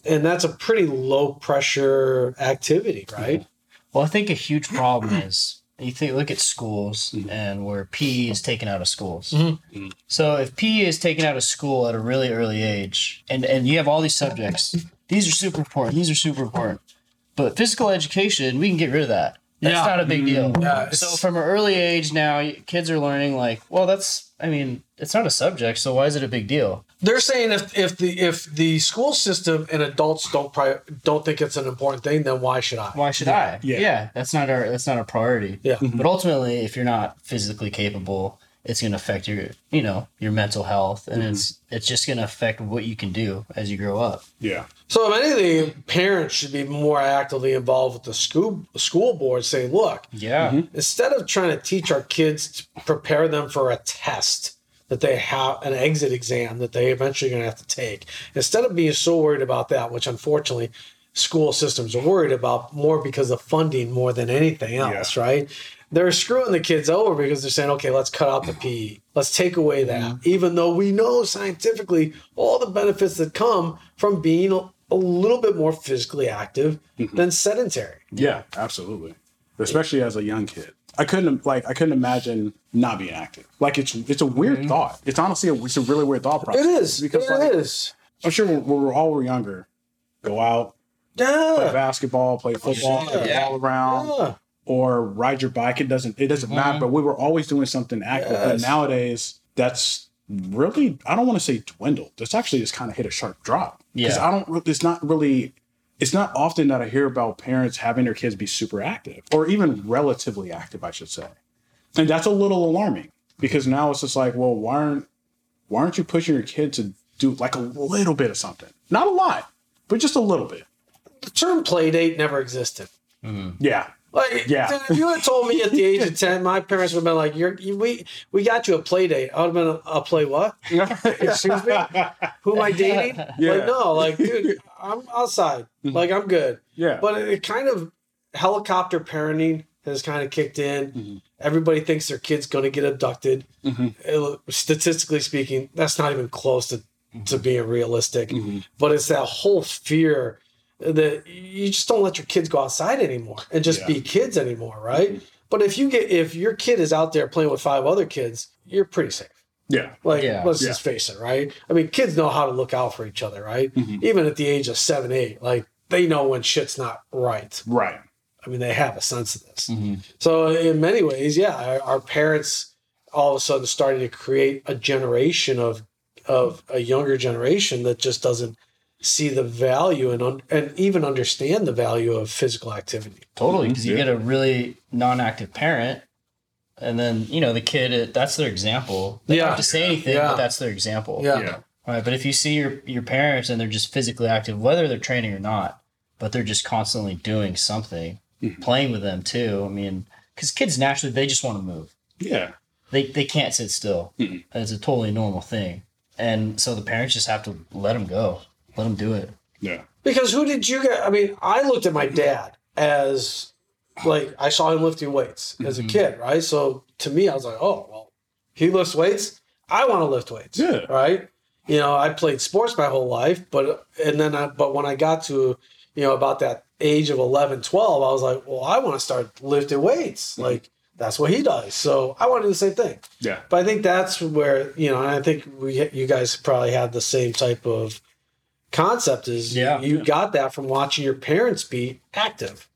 and 0.05 0.25
that's 0.25 0.45
a 0.45 0.49
pretty 0.49 0.87
low 0.87 1.33
pressure 1.35 2.35
activity, 2.39 3.07
right? 3.19 3.47
Well, 3.93 4.05
I 4.05 4.07
think 4.07 4.31
a 4.31 4.35
huge 4.35 4.69
problem 4.69 5.13
is 5.15 5.60
you 5.83 5.93
think 5.93 6.15
look 6.15 6.31
at 6.31 6.39
schools 6.39 7.13
mm-hmm. 7.13 7.31
and 7.31 7.65
where 7.65 7.87
PE 7.87 8.29
is 8.29 8.43
taken 8.43 8.69
out 8.69 8.81
of 8.81 8.89
schools. 8.89 9.31
Mm-hmm. 9.31 9.77
Mm-hmm. 9.77 9.89
So 10.07 10.37
if 10.37 10.57
PE 10.57 10.87
is 10.87 10.99
taken 10.99 11.25
out 11.25 11.37
of 11.37 11.43
school 11.43 11.87
at 11.87 11.95
a 11.95 11.99
really 11.99 12.31
early 12.31 12.63
age, 12.63 13.25
and 13.29 13.45
and 13.45 13.67
you 13.67 13.77
have 13.79 13.89
all 13.89 14.01
these 14.01 14.15
subjects, 14.15 14.75
these 15.09 15.29
are 15.29 15.33
super 15.33 15.59
important. 15.59 15.97
These 15.97 16.11
are 16.11 16.15
super 16.15 16.43
important. 16.43 16.81
But 17.37 17.57
physical 17.57 17.91
education, 17.91 18.59
we 18.59 18.69
can 18.69 18.77
get 18.77 18.93
rid 18.93 19.03
of 19.03 19.09
that. 19.09 19.39
That's 19.61 19.75
Yeah. 19.75 19.85
not 19.85 20.01
a 20.01 20.07
big 20.07 20.25
deal. 20.25 20.51
Mm-hmm. 20.51 20.63
Yeah, 20.63 20.91
So 20.91 21.17
from 21.17 21.37
an 21.37 21.43
early 21.43 21.75
age 21.75 22.13
now, 22.13 22.51
kids 22.67 22.91
are 22.91 22.99
learning 22.99 23.37
like, 23.37 23.61
well, 23.69 23.87
that's. 23.87 24.31
I 24.43 24.49
mean, 24.49 24.83
it's 24.97 25.13
not 25.13 25.27
a 25.27 25.31
subject, 25.31 25.79
so 25.79 25.95
why 25.95 26.07
is 26.07 26.17
it 26.17 26.23
a 26.23 26.29
big 26.29 26.47
deal? 26.47 26.87
They're 27.03 27.21
saying 27.21 27.53
if 27.53 27.77
if 27.77 27.97
the 27.99 28.19
if 28.19 28.45
the 28.45 28.79
school 28.79 29.13
system 29.13 29.67
and 29.71 29.83
adults 29.83 30.31
don't 30.31 30.53
pri- 30.53 30.81
don't 31.05 31.25
think 31.25 31.43
it's 31.43 31.57
an 31.57 31.67
important 31.67 32.03
thing, 32.03 32.23
then 32.23 32.41
why 32.41 32.61
should 32.61 32.79
I? 32.79 32.91
Why 32.95 33.11
should 33.11 33.29
I? 33.29 33.59
Yeah. 33.63 33.81
yeah, 33.81 34.09
that's 34.15 34.33
not 34.33 34.49
our 34.49 34.69
that's 34.69 34.87
not 34.87 34.99
a 34.99 35.05
priority. 35.05 35.59
Yeah. 35.63 35.77
Mm-hmm. 35.77 35.97
But 35.97 36.07
ultimately, 36.07 36.61
if 36.65 36.75
you're 36.77 36.85
not 36.85 37.21
physically 37.21 37.71
capable, 37.71 38.39
it's 38.65 38.81
going 38.81 38.93
to 38.93 38.97
affect 38.97 39.29
your 39.29 39.49
you 39.71 39.83
know 39.83 40.09
your 40.19 40.33
mental 40.33 40.65
health, 40.65 41.09
and 41.09 41.23
mm-hmm. 41.23 41.33
it's 41.33 41.59
it's 41.71 41.87
just 41.87 42.07
going 42.07 42.19
to 42.19 42.25
affect 42.25 42.61
what 42.61 42.85
you 42.85 42.97
can 42.97 43.13
do 43.13 43.47
as 43.57 43.71
you 43.71 43.77
grow 43.79 43.99
up. 44.01 44.25
Yeah. 44.39 44.65
So 44.91 45.13
if 45.13 45.23
anything, 45.23 45.85
parents 45.87 46.35
should 46.35 46.51
be 46.51 46.65
more 46.65 47.01
actively 47.01 47.53
involved 47.53 47.95
with 47.95 48.03
the 48.03 48.13
school 48.13 48.67
school 48.75 49.15
board, 49.15 49.45
saying, 49.45 49.71
"Look, 49.73 50.09
Yeah. 50.13 50.51
Mm-hmm. 50.51 50.75
instead 50.75 51.13
of 51.13 51.29
trying 51.29 51.51
to 51.51 51.63
teach 51.63 51.93
our 51.93 52.03
kids 52.03 52.49
to 52.75 52.83
prepare 52.85 53.29
them 53.29 53.49
for 53.49 53.71
a 53.71 53.77
test 53.85 54.57
that 54.89 54.99
they 55.01 55.15
have 55.15 55.63
an 55.63 55.75
exit 55.75 56.11
exam 56.13 56.59
that 56.59 56.73
they 56.73 56.91
eventually 56.91 57.31
going 57.31 57.41
to 57.43 57.49
have 57.49 57.55
to 57.65 57.67
take 57.69 58.07
instead 58.35 58.65
of 58.65 58.75
being 58.75 58.93
so 58.93 59.21
worried 59.21 59.43
about 59.43 59.69
that 59.69 59.93
which 59.93 60.09
unfortunately 60.09 60.69
school 61.13 61.53
systems 61.53 61.95
are 61.95 62.03
worried 62.03 62.33
about 62.33 62.75
more 62.75 63.01
because 63.01 63.31
of 63.31 63.41
funding 63.41 63.93
more 63.93 64.13
than 64.13 64.29
anything 64.29 64.75
else 64.75 65.17
right? 65.17 65.49
They're 65.93 66.11
screwing 66.11 66.51
the 66.51 66.59
kids 66.59 66.91
over 66.91 67.15
because 67.23 67.43
they're 67.43 67.51
saying 67.53 67.71
okay 67.71 67.91
let's 67.91 68.11
cut 68.11 68.29
out 68.29 68.45
the 68.45 68.55
pe 68.55 68.99
let's 69.15 69.37
take 69.37 69.57
away 69.57 69.85
that. 69.85 70.03
Mm-hmm. 70.03 70.29
Even 70.29 70.57
though 70.57 70.75
we 70.75 70.91
know 70.91 71.23
scientifically 71.23 72.13
all 72.35 72.59
the 72.59 72.67
benefits 72.67 73.17
that 73.19 73.35
come 73.35 73.79
from 73.97 74.21
being 74.21 74.69
a, 74.91 74.95
little 74.95 75.41
bit 75.41 75.57
more 75.57 75.73
physically 75.73 76.29
active 76.29 76.79
mm-hmm. 76.99 77.15
than 77.17 77.31
sedentary 77.31 77.99
Yeah. 78.11 78.43
Absolutely. 78.57 79.15
Especially 79.59 80.03
as 80.03 80.17
a 80.17 80.23
young 80.23 80.47
kid. 80.47 80.73
I 80.99 81.05
couldn't 81.05 81.47
like 81.47 81.67
I 81.67 81.73
couldn't 81.75 81.93
imagine 81.93 82.53
not 82.73 82.99
being 82.99 83.13
active. 83.13 83.47
Like 83.59 83.79
it's 83.79 83.95
it's 83.95 84.21
a 84.21 84.27
weird 84.27 84.59
mm-hmm. 84.59 84.69
thought. 84.69 85.01
It's 85.05 85.19
honestly 85.19 85.49
a, 85.49 85.55
it's 85.65 85.77
a 85.77 85.83
really 85.83 86.05
weird 86.05 86.23
thought 86.23 86.45
process. 86.45 86.65
it 86.65 86.69
is 86.69 87.01
because 87.01 87.29
it 87.29 87.39
like, 87.39 87.55
is. 87.55 87.95
I'm 88.25 88.31
sure 88.31 88.47
when 88.47 88.67
when 88.67 88.83
we're 88.83 88.93
all 88.93 89.13
were 89.13 89.23
younger, 89.23 89.69
go 90.23 90.41
out, 90.41 90.77
play 91.17 91.73
basketball, 91.73 92.39
play 92.39 92.55
football, 92.55 93.05
Yeah. 93.05 93.23
play 93.23 93.37
all 93.37 93.57
around, 93.57 94.07
Yeah. 94.09 94.35
or 94.65 95.03
ride 95.03 95.43
your 95.43 95.51
bike. 95.51 95.81
It 95.81 95.89
doesn't 95.89 96.19
it 96.21 96.27
doesn't 96.27 96.51
matter. 96.51 96.73
Mm-hmm. 96.73 96.81
But 96.81 96.89
we 96.89 97.03
were 97.03 97.17
always 97.17 97.47
doing 97.47 97.67
something 97.67 98.03
active. 98.03 98.33
But 98.33 98.61
nowadays, 98.61 99.41
that's 99.55 100.09
really 100.29 100.99
I 101.07 101.15
don't 101.17 101.27
want 101.27 101.39
to 101.39 101.45
say 101.45 101.63
dwindled. 101.65 102.13
It's 102.19 102.35
actually 102.35 102.61
just 102.61 102.75
kind 102.75 102.91
of 102.91 102.97
hit 102.97 103.07
a 103.07 103.11
sharp 103.11 103.43
drop. 103.43 103.80
Because 103.95 104.17
Yeah. 104.17 104.29
I 104.29 104.31
don't. 104.31 104.69
It's 104.69 104.83
not 104.83 105.07
really. 105.07 105.55
It's 105.99 106.15
not 106.15 106.33
often 106.35 106.69
that 106.69 106.81
I 106.81 106.89
hear 106.89 107.05
about 107.07 107.37
parents 107.39 107.77
having 107.79 108.07
their 108.07 108.15
kids 108.15 108.35
be 108.35 108.47
super 108.47 108.81
active 108.81 109.23
or 109.35 109.47
even 109.49 109.87
relatively 109.87 110.51
active, 110.51 110.83
I 110.83 110.91
should 110.93 111.11
say. 111.11 111.27
And 111.97 112.09
that's 112.09 112.25
a 112.27 112.31
little 112.31 112.65
alarming 112.65 113.11
because 113.39 113.67
now 113.67 113.91
it's 113.91 114.01
just 114.01 114.17
like, 114.17 114.35
well, 114.35 114.55
why 114.55 114.77
aren't 114.77 115.09
why 115.69 115.83
aren't 115.83 115.99
you 115.99 116.05
pushing 116.05 116.35
your 116.35 116.45
kid 116.45 116.73
to 116.75 116.93
do 117.19 117.33
like 117.33 117.55
a 117.55 117.59
little 117.61 118.15
bit 118.15 118.31
of 118.31 118.37
something? 118.39 118.71
Not 118.89 119.09
a 119.09 119.11
lot, 119.11 119.53
but 119.89 120.01
just 120.01 120.17
a 120.17 120.21
little 120.21 120.47
bit. 120.47 120.65
the 121.21 121.31
term 121.31 121.63
play 121.65 121.91
date 121.91 122.17
never 122.17 122.41
existed. 122.41 122.89
Mm-hmm. 123.23 123.63
Yeah. 123.63 123.91
Like, 124.13 124.49
Yeah. 124.49 124.69
dude, 124.69 124.81
if 124.91 124.97
you 124.99 125.09
had 125.09 125.23
told 125.23 125.47
me 125.49 125.63
at 125.63 125.71
the 125.71 125.85
age 125.85 126.03
of 126.03 126.19
ten, 126.19 126.43
my 126.43 126.61
parents 126.61 126.93
would 126.93 126.99
have 127.01 127.05
been 127.05 127.17
like, 127.17 127.37
"You're 127.37 127.55
you, 127.61 127.77
we 127.79 128.05
we 128.33 128.43
got 128.43 128.67
you 128.67 128.75
a 128.75 128.83
play 128.83 129.07
date." 129.07 129.31
I 129.31 129.47
would 129.47 129.55
have 129.55 129.55
been 129.55 129.67
a, 129.69 129.99
a 129.99 130.03
play 130.03 130.25
what? 130.25 130.57
Excuse 130.71 131.65
me. 131.65 131.77
Who 132.43 132.57
am 132.57 132.63
I 132.63 132.73
dating? 132.73 133.17
Yeah. 133.17 133.27
Mm-hmm. 133.39 133.45
Like 133.59 133.67
no, 133.67 133.93
like 133.93 134.17
dude, 134.17 134.59
I'm 134.83 135.03
outside. 135.15 135.67
Like 135.85 136.11
I'm 136.11 136.27
good. 136.27 136.59
Yeah. 136.75 136.99
But 137.01 137.21
it, 137.21 137.29
it 137.29 137.43
kind 137.43 137.69
of 137.69 137.93
helicopter 138.35 139.01
parenting 139.01 139.65
has 139.85 140.03
kind 140.03 140.23
of 140.23 140.31
kicked 140.31 140.59
in. 140.59 140.93
Mm-hmm. 140.93 141.17
Everybody 141.41 141.81
thinks 141.81 142.09
their 142.09 142.19
kid's 142.19 142.47
going 142.47 142.65
to 142.65 142.71
get 142.71 142.85
abducted. 142.85 143.47
Uh, 143.65 144.37
Statistically 144.49 145.21
speaking, 145.21 145.71
that's 145.75 145.99
not 145.99 146.13
even 146.13 146.29
close 146.29 146.69
to, 146.69 146.83
Mm-hmm. 147.13 147.25
to 147.25 147.39
being 147.39 147.67
realistic. 147.67 148.33
But 148.79 148.93
it's 148.93 149.09
that 149.09 149.25
whole 149.25 149.63
fear 149.63 150.39
that 150.81 151.27
you 151.27 151.69
just 151.69 151.89
don't 151.89 152.03
let 152.03 152.19
your 152.19 152.27
kids 152.27 152.49
go 152.49 152.61
outside 152.61 153.01
anymore 153.01 153.37
and 153.53 153.63
just 153.63 153.81
Yeah. 153.81 153.85
Mm-hmm. 153.87 153.95
be 153.95 154.01
kids 154.01 154.39
anymore, 154.39 154.79
right? 154.81 155.21
But 155.51 155.63
if 155.63 155.77
you 155.79 155.91
get 155.91 156.11
if 156.11 156.35
your 156.35 156.55
kid 156.55 156.81
is 156.81 156.93
out 156.93 157.13
there 157.13 157.29
playing 157.29 157.51
with 157.51 157.61
five 157.61 157.85
other 157.87 158.07
kids, 158.07 158.49
you're 158.67 158.85
pretty 158.85 159.11
safe. 159.11 159.29
yeah. 159.69 159.95
Like, 160.05 160.23
Yeah. 160.25 160.43
let's 160.45 160.61
Yeah. 160.63 160.69
just 160.69 160.81
face 160.83 161.09
it, 161.09 161.19
right? 161.21 161.53
I 161.69 161.73
mean, 161.75 161.89
kids 161.89 162.17
know 162.17 162.29
how 162.29 162.47
to 162.47 162.53
look 162.53 162.75
out 162.75 162.95
for 162.95 163.07
each 163.07 163.23
other, 163.23 163.45
right? 163.45 163.73
Mm-hmm. 163.75 164.05
Even 164.05 164.27
at 164.27 164.37
the 164.37 164.47
age 164.47 164.67
of 164.69 164.77
seven, 164.79 165.13
eight, 165.13 165.41
like 165.43 165.65
they 165.91 166.07
know 166.07 166.27
when 166.27 166.43
shit's 166.43 166.77
not 166.79 167.03
right. 167.13 167.63
Right. 167.67 168.01
I 168.45 168.49
mean, 168.51 168.59
they 168.61 168.73
have 168.73 168.97
a 168.97 169.01
sense 169.01 169.35
of 169.35 169.43
this. 169.45 169.71
So, 170.19 170.49
in 170.49 170.81
many 170.81 171.03
ways, 171.03 171.37
yeah, 171.37 171.55
our, 171.55 171.83
our 171.83 172.01
parents 172.01 172.75
all 173.13 173.31
of 173.33 173.37
a 173.37 173.41
sudden 173.41 173.67
started 173.67 173.99
to 174.01 174.09
create 174.09 174.63
a 174.67 174.75
generation 174.75 175.59
of 175.59 175.83
of 176.27 176.63
a 176.69 176.79
younger 176.79 177.17
generation 177.17 177.83
that 177.83 177.99
just 177.99 178.23
doesn't 178.23 178.57
see 179.01 179.29
the 179.29 179.43
value 179.43 180.11
and 180.11 180.23
un- 180.23 180.43
and 180.51 180.79
even 180.79 181.05
understand 181.05 181.67
the 181.67 181.73
value 181.73 182.13
of 182.13 182.31
physical 182.31 182.73
activity. 182.75 183.23
Totally, 183.35 183.69
because 183.69 183.87
you 183.87 183.93
Yeah. 183.97 184.05
get 184.05 184.09
a 184.09 184.17
really 184.17 184.77
non-active 184.93 185.55
parent, 185.55 186.03
and 186.79 186.99
then 186.99 187.27
you 187.29 187.41
know 187.41 187.53
the 187.53 187.61
kid. 187.61 188.13
That's 188.15 188.37
their 188.37 188.49
example. 188.49 189.23
They 189.27 189.37
don't 189.37 189.49
have 189.49 189.57
to 189.57 189.63
say 189.63 189.85
anything, 189.85 190.15
Yeah. 190.15 190.29
but 190.29 190.37
that's 190.37 190.59
their 190.59 190.71
example. 190.71 191.21
Yeah. 191.23 191.41
Yeah. 191.41 191.57
Right. 191.87 192.05
But 192.05 192.13
if 192.13 192.25
you 192.25 192.33
see 192.33 192.55
your 192.55 192.81
your 192.87 193.03
parents 193.03 193.49
and 193.49 193.61
they're 193.61 193.69
just 193.69 193.93
physically 193.93 194.29
active, 194.29 194.61
whether 194.61 194.87
they're 194.87 194.99
training 194.99 195.33
or 195.33 195.39
not, 195.41 195.83
but 196.19 196.33
they're 196.33 196.43
just 196.45 196.65
constantly 196.65 197.15
doing 197.15 197.57
something, 197.57 198.19
mm-hmm. 198.43 198.61
playing 198.63 198.93
with 198.93 199.03
them 199.03 199.23
too. 199.23 199.65
I 199.65 199.69
mean, 199.69 200.07
because 200.35 200.51
kids 200.51 200.79
naturally 200.79 201.13
they 201.13 201.27
just 201.27 201.43
want 201.43 201.59
to 201.59 201.63
move. 201.63 201.95
Yeah. 202.19 202.53
They 202.91 203.05
they 203.05 203.25
can't 203.25 203.55
sit 203.55 203.71
still. 203.71 204.13
Mm-hmm. 204.19 204.59
It's 204.59 204.73
a 204.73 204.79
totally 204.79 205.11
normal 205.11 205.41
thing, 205.41 205.83
and 206.19 206.61
so 206.61 206.75
the 206.75 206.83
parents 206.83 207.15
just 207.15 207.29
have 207.29 207.43
to 207.45 207.65
let 207.73 207.95
them 207.95 208.07
go, 208.07 208.43
let 208.81 208.85
them 208.89 208.95
do 208.97 209.15
it. 209.15 209.31
Yeah. 209.61 209.83
Because 210.03 210.33
who 210.33 210.45
did 210.45 210.69
you 210.69 210.83
get? 210.83 211.05
I 211.05 211.11
mean, 211.11 211.37
I 211.43 211.63
looked 211.63 211.87
at 211.87 211.93
my 211.93 212.07
dad 212.07 212.57
as 212.77 213.53
like 214.05 214.35
I 214.39 214.49
saw 214.49 214.73
him 214.73 214.83
lifting 214.83 215.13
weights 215.13 215.57
as 215.65 215.79
a 215.79 215.83
Mhm. 215.83 215.89
kid, 215.91 216.19
right? 216.19 216.43
So 216.43 216.85
to 216.99 217.11
me, 217.11 217.29
I 217.29 217.35
was 217.35 217.45
like, 217.45 217.59
oh 217.61 217.87
well, 217.91 218.13
he 218.55 218.71
lifts 218.71 218.95
weights. 218.95 219.41
I 219.69 219.87
want 219.87 220.01
to 220.01 220.07
lift 220.07 220.31
weights. 220.31 220.59
Yeah. 220.59 220.87
Right. 220.89 221.29
You 221.67 221.77
know, 221.79 221.95
I 221.95 222.09
played 222.11 222.41
sports 222.41 222.77
my 222.79 222.87
whole 222.87 223.09
life, 223.09 223.45
but 223.51 223.87
and 224.05 224.19
then 224.19 224.35
I 224.35 224.47
but 224.47 224.75
when 224.75 224.87
I 224.87 224.95
got 224.95 225.25
to 225.25 225.59
you 225.95 226.03
know 226.03 226.15
about 226.15 226.39
that 226.39 226.65
age 226.81 227.11
of 227.11 227.19
11, 227.19 227.61
12, 227.61 228.03
I 228.03 228.11
was 228.13 228.23
like, 228.23 228.43
well, 228.47 228.65
I 228.65 228.79
want 228.79 228.95
to 228.97 229.01
start 229.01 229.43
lifting 229.43 229.83
weights. 229.83 230.33
Mm-hmm. 230.33 230.43
Like 230.43 230.71
that's 230.97 231.19
what 231.19 231.31
he 231.31 231.43
does. 231.43 231.75
So 231.75 232.17
I 232.19 232.27
want 232.27 232.43
to 232.43 232.49
do 232.49 232.53
the 232.53 232.55
same 232.67 232.75
thing. 232.75 232.99
Yeah. 233.21 233.41
But 233.51 233.61
I 233.61 233.65
think 233.65 233.83
that's 233.83 234.21
where 234.23 234.73
you 234.79 234.91
know, 234.91 234.99
and 235.03 235.11
I 235.11 235.21
think 235.21 235.47
we 235.59 235.91
you 235.91 236.07
guys 236.07 236.37
probably 236.37 236.73
had 236.73 236.93
the 236.93 237.03
same 237.03 237.33
type 237.35 237.67
of 237.67 238.01
concept. 238.73 239.29
Is 239.29 239.57
Yeah. 239.57 239.81
you 239.81 240.05
got 240.05 240.33
that 240.33 240.53
from 240.55 240.67
watching 240.69 241.05
your 241.05 241.15
parents 241.15 241.65
be 241.65 242.01
active. 242.15 242.67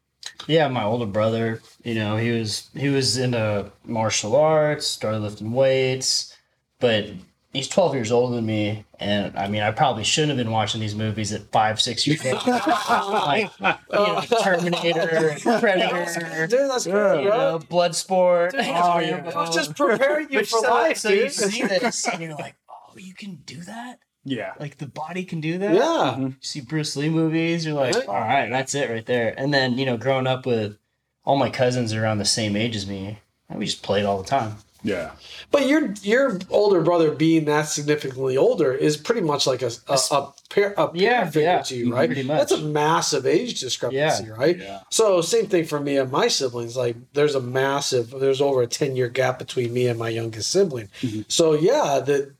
Yeah, 0.46 0.68
my 0.68 0.85
older 0.85 1.07
brother, 1.07 1.62
you 1.85 1.94
know, 1.94 2.16
he 2.16 2.30
was 2.30 2.68
he 2.76 2.88
was 2.88 3.16
into 3.16 3.70
martial 3.85 4.37
arts, 4.37 4.87
started 4.87 5.20
lifting 5.20 5.52
weights, 5.52 6.37
but 6.80 7.07
he's 7.52 7.68
12 7.68 7.94
years 7.94 8.11
older 8.12 8.35
than 8.35 8.44
me, 8.44 8.85
and 8.98 9.35
I 9.38 9.46
mean, 9.48 9.62
I 9.62 9.70
probably 9.70 10.02
shouldn't 10.04 10.30
have 10.30 10.38
been 10.38 10.50
watching 10.50 10.80
these 10.80 10.94
movies 10.94 11.33
at 11.33 11.42
five, 11.52 11.80
six 11.80 12.07
years 12.07 12.24
old, 12.26 12.44
like 12.46 13.50
you 13.61 13.66
know, 13.92 14.22
Terminator, 14.42 15.37
Predator, 15.61 16.46
Dude, 16.48 16.70
that's 16.70 16.87
Yeah. 16.87 16.92
good, 16.92 17.24
you 17.24 17.28
know, 17.30 17.61
Bloodsport. 17.70 18.52
Oh, 18.54 18.98
yeah. 18.98 19.30
I 19.35 19.40
was 19.40 19.54
just 19.54 19.76
preparing 19.76 20.30
you 20.30 20.40
for 20.40 20.59
so, 20.59 20.70
life, 20.70 20.98
so 20.98 21.11
dude. 21.11 21.24
you 21.24 21.30
see 21.30 21.62
this, 21.62 22.09
and 22.09 22.20
you're 22.20 22.35
like, 22.38 22.57
oh, 22.68 22.96
you 22.98 23.14
can 23.14 23.37
do 23.46 23.61
that? 23.62 24.00
Yeah. 24.24 24.52
Like 24.58 24.78
the 24.78 24.87
body 24.87 25.24
can 25.24 25.40
do 25.40 25.58
that? 25.58 25.74
yeah. 25.74 26.18
You 26.18 26.34
see 26.40 26.60
Bruce 26.60 26.96
Lee 26.96 27.08
movies, 27.10 27.64
you're 27.64 27.74
like, 27.74 27.94
Right. 27.94 28.08
all 28.08 28.14
right, 28.14 28.48
that's 28.50 28.74
it 28.74 28.88
right 28.90 29.04
there. 29.06 29.34
And 29.37 29.52
then, 29.52 29.76
you 29.78 29.84
know, 29.87 29.96
growing 29.96 30.26
up 30.26 30.46
with 30.46 30.76
all 31.24 31.37
my 31.37 31.50
cousins 31.50 31.92
around 31.94 32.18
the 32.18 32.24
same 32.24 32.56
age 32.56 32.74
as 32.76 32.87
me, 32.87 33.18
we 33.54 33.66
just 33.66 33.82
played 33.82 34.04
all 34.04 34.18
the 34.22 34.28
time. 34.28 34.56
Yeah. 34.82 35.12
But 35.50 35.66
your 35.66 35.94
your 36.02 36.38
older 36.50 36.82
brother 36.82 37.10
being 37.10 37.46
that 37.46 37.62
significantly 37.62 38.37
older 38.37 38.70
is 38.74 38.98
pretty 38.98 39.22
much 39.22 39.46
like 39.46 39.62
a 39.62 39.70
a, 39.88 39.98
a 40.10 40.32
pair 40.50 40.74
a 40.76 40.90
Yeah, 40.92 41.10
parent 41.20 41.32
figure 41.32 41.48
yeah, 41.48 41.62
to 41.62 41.74
you, 41.76 41.94
right? 41.94 42.06
pretty 42.06 42.22
much. 42.22 42.38
That's 42.38 42.52
a 42.52 42.60
massive 42.60 43.24
age 43.24 43.60
discrepancy, 43.60 44.28
right? 44.30 44.58
Yeah. 44.58 44.80
So 44.90 45.22
same 45.22 45.46
thing 45.46 45.64
for 45.64 45.80
me 45.80 45.96
and 45.96 46.12
my 46.12 46.28
siblings. 46.28 46.76
Like 46.76 46.96
there's 47.14 47.34
a 47.34 47.40
massive 47.40 48.10
there's 48.10 48.42
over 48.42 48.60
a 48.60 48.66
ten 48.66 48.94
year 48.94 49.08
gap 49.08 49.38
between 49.38 49.72
me 49.72 49.87
and 49.87 49.98
my 49.98 50.10
youngest 50.10 50.50
sibling. 50.50 50.90
Mhm. 51.00 51.24
So 51.32 51.54
yeah, 51.54 52.00
that 52.04 52.34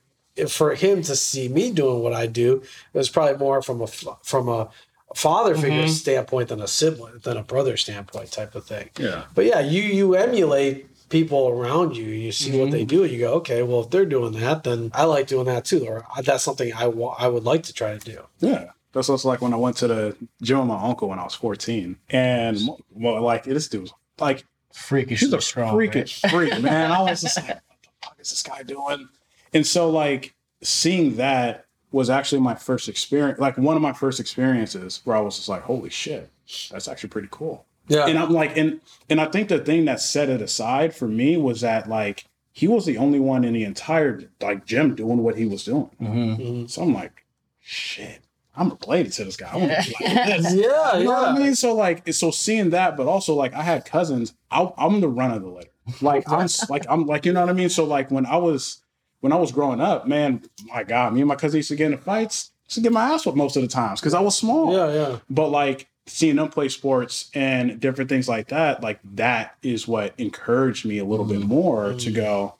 for 0.49 0.75
him 0.75 1.01
to 1.03 1.15
see 1.15 1.47
me 1.47 1.71
doing 1.71 2.01
what 2.01 2.13
I 2.13 2.27
do 2.27 2.61
it 2.93 2.97
was 2.97 3.09
probably 3.09 3.37
more 3.37 3.61
from 3.61 3.79
a 3.81 3.85
f- 3.85 4.17
from 4.23 4.49
a 4.49 4.69
father 5.15 5.55
figure 5.55 5.83
Mhm. 5.83 5.89
standpoint 5.89 6.49
than 6.49 6.61
a 6.61 6.67
sibling 6.67 7.19
than 7.23 7.37
a 7.37 7.43
brother 7.43 7.77
standpoint 7.77 8.31
type 8.31 8.53
of 8.55 8.65
thing. 8.65 8.89
Yeah. 8.99 9.23
But 9.33 9.45
yeah, 9.45 9.61
you 9.61 9.81
you 9.81 10.15
emulate 10.15 10.87
people 11.09 11.47
around 11.47 11.95
you. 11.95 12.05
You 12.05 12.31
see 12.31 12.51
what 12.59 12.69
Mhm. 12.69 12.71
they 12.71 12.83
do, 12.83 13.03
and 13.03 13.13
you 13.13 13.19
go, 13.19 13.33
okay, 13.35 13.61
well, 13.63 13.81
if 13.81 13.91
they're 13.91 14.05
doing 14.05 14.33
that, 14.33 14.63
then 14.63 14.91
I 14.93 15.05
like 15.05 15.27
doing 15.27 15.45
that 15.45 15.63
too, 15.63 15.85
or 15.87 16.05
that's 16.23 16.43
something 16.43 16.73
I 16.73 16.87
wa- 16.87 17.15
I 17.17 17.27
would 17.27 17.43
like 17.45 17.63
to 17.63 17.73
try 17.73 17.97
to 17.97 17.99
do. 17.99 18.19
Yeah. 18.39 18.71
That's 18.91 19.07
what's 19.09 19.23
like 19.25 19.41
when 19.41 19.53
I 19.53 19.57
went 19.57 19.77
to 19.77 19.87
the 19.87 20.15
gym 20.41 20.59
with 20.59 20.67
my 20.67 20.81
uncle 20.81 21.07
when 21.09 21.19
I 21.19 21.23
was 21.23 21.35
14. 21.35 21.97
And 22.09 22.59
well, 22.93 23.21
like 23.21 23.43
this 23.43 23.67
dude 23.67 23.81
was 23.83 23.93
like 24.19 24.45
Freakishly 24.73 25.27
he's 25.27 25.33
a 25.33 25.41
strong. 25.41 25.73
freakish 25.75 26.21
freak, 26.29 26.59
man. 26.61 26.91
I 26.91 27.01
was 27.03 27.21
just 27.25 27.37
like, 27.37 27.47
what 27.47 27.61
the 27.83 27.89
fuck 28.01 28.15
is 28.19 28.29
this 28.31 28.43
guy 28.43 28.63
doing? 28.63 29.07
And 29.55 29.65
so 29.65 29.89
like 29.89 30.35
seeing 30.61 31.15
that 31.15 31.65
was 31.91 32.09
actually 32.09 32.41
my 32.41 32.53
first 32.55 32.87
experience, 32.89 33.39
like 33.39 33.57
one 33.57 33.75
of 33.75 33.81
my 33.81 33.93
first 33.93 34.19
experiences 34.19 35.01
where 35.05 35.15
I 35.15 35.21
was 35.21 35.37
just 35.37 35.49
like, 35.49 35.61
holy 35.63 35.89
shit, 35.89 36.29
that's 36.69 36.87
actually 36.87 37.09
pretty 37.09 37.29
cool. 37.31 37.65
Yeah, 37.87 38.05
And 38.07 38.17
I'm 38.19 38.31
like, 38.31 38.57
and 38.57 38.81
and 39.09 39.21
I 39.21 39.25
think 39.25 39.47
the 39.49 39.59
thing 39.59 39.85
that 39.85 40.01
set 40.01 40.27
it 40.29 40.41
aside 40.41 40.93
for 40.95 41.07
me 41.07 41.37
was 41.37 41.61
that 41.61 41.87
like 41.87 42.25
he 42.51 42.67
was 42.67 42.85
the 42.85 42.97
only 42.97 43.19
one 43.19 43.43
in 43.43 43.53
the 43.53 43.63
entire 43.63 44.23
like 44.41 44.65
gym 44.65 44.93
doing 44.95 45.19
what 45.19 45.35
he 45.37 45.45
was 45.45 45.63
doing. 45.63 45.89
hmm 45.99 46.33
Mhm. 46.35 46.69
So 46.69 46.81
I'm 46.81 46.93
like, 46.93 47.25
shit, 47.61 48.21
I'm 48.57 48.69
related 48.81 49.13
to 49.13 49.25
this 49.25 49.37
guy. 49.37 49.49
I 49.53 49.57
want 49.57 49.71
to 49.71 49.89
be 49.89 50.03
like 50.05 50.25
this. 50.25 50.53
yeah, 50.55 50.97
You 50.97 51.03
know 51.05 51.11
what 51.11 51.27
I 51.29 51.37
mean? 51.39 51.55
So 51.55 51.73
like, 51.75 52.11
so 52.13 52.31
seeing 52.31 52.71
that, 52.71 52.97
but 52.97 53.07
also 53.07 53.35
like, 53.35 53.53
I 53.53 53.61
had 53.63 53.85
cousins. 53.85 54.33
I, 54.51 54.71
I'm 54.77 54.99
the 55.01 55.07
run 55.09 55.31
of 55.31 55.41
the 55.43 55.49
litter. 55.49 55.69
Like 56.01 56.23
I'm 56.29 56.47
like 56.69 56.85
I'm 56.89 57.05
like 57.05 57.25
you 57.25 57.33
know 57.33 57.41
what 57.41 57.49
I 57.49 57.53
mean. 57.53 57.69
So 57.69 57.85
like 57.85 58.09
when 58.09 58.25
I 58.25 58.37
was 58.37 58.81
when 59.25 59.33
I 59.33 59.37
was 59.37 59.51
growing 59.51 59.81
up, 59.81 60.07
man, 60.07 60.43
my 60.65 60.83
God, 60.83 61.11
me 61.11 61.21
and 61.21 61.27
my 61.27 61.33
cousin 61.33 61.57
used 61.57 61.69
to 61.69 61.75
get 61.75 61.87
into 61.87 61.97
fights. 61.97 62.51
Used 62.65 62.75
to 62.75 62.81
get 62.81 62.91
my 62.91 63.11
ass 63.11 63.25
whipped 63.25 63.35
most 63.35 63.55
of 63.55 63.63
the 63.63 63.67
times 63.67 63.99
because 63.99 64.13
I 64.13 64.19
was 64.19 64.37
small. 64.37 64.71
Yeah, 64.71 64.93
yeah. 64.93 65.17
But 65.31 65.49
like 65.49 65.87
seeing 66.05 66.35
them 66.35 66.49
play 66.49 66.69
sports 66.69 67.31
and 67.33 67.79
different 67.79 68.07
things 68.07 68.29
like 68.29 68.49
that, 68.49 68.83
like 68.83 68.99
that 69.15 69.55
is 69.63 69.87
what 69.87 70.13
encouraged 70.19 70.85
me 70.85 70.99
a 70.99 71.05
little 71.05 71.25
bit 71.25 71.39
mm-hmm. 71.39 71.47
more 71.47 71.93
to 71.93 71.95
mm-hmm. 71.95 72.15
go, 72.15 72.55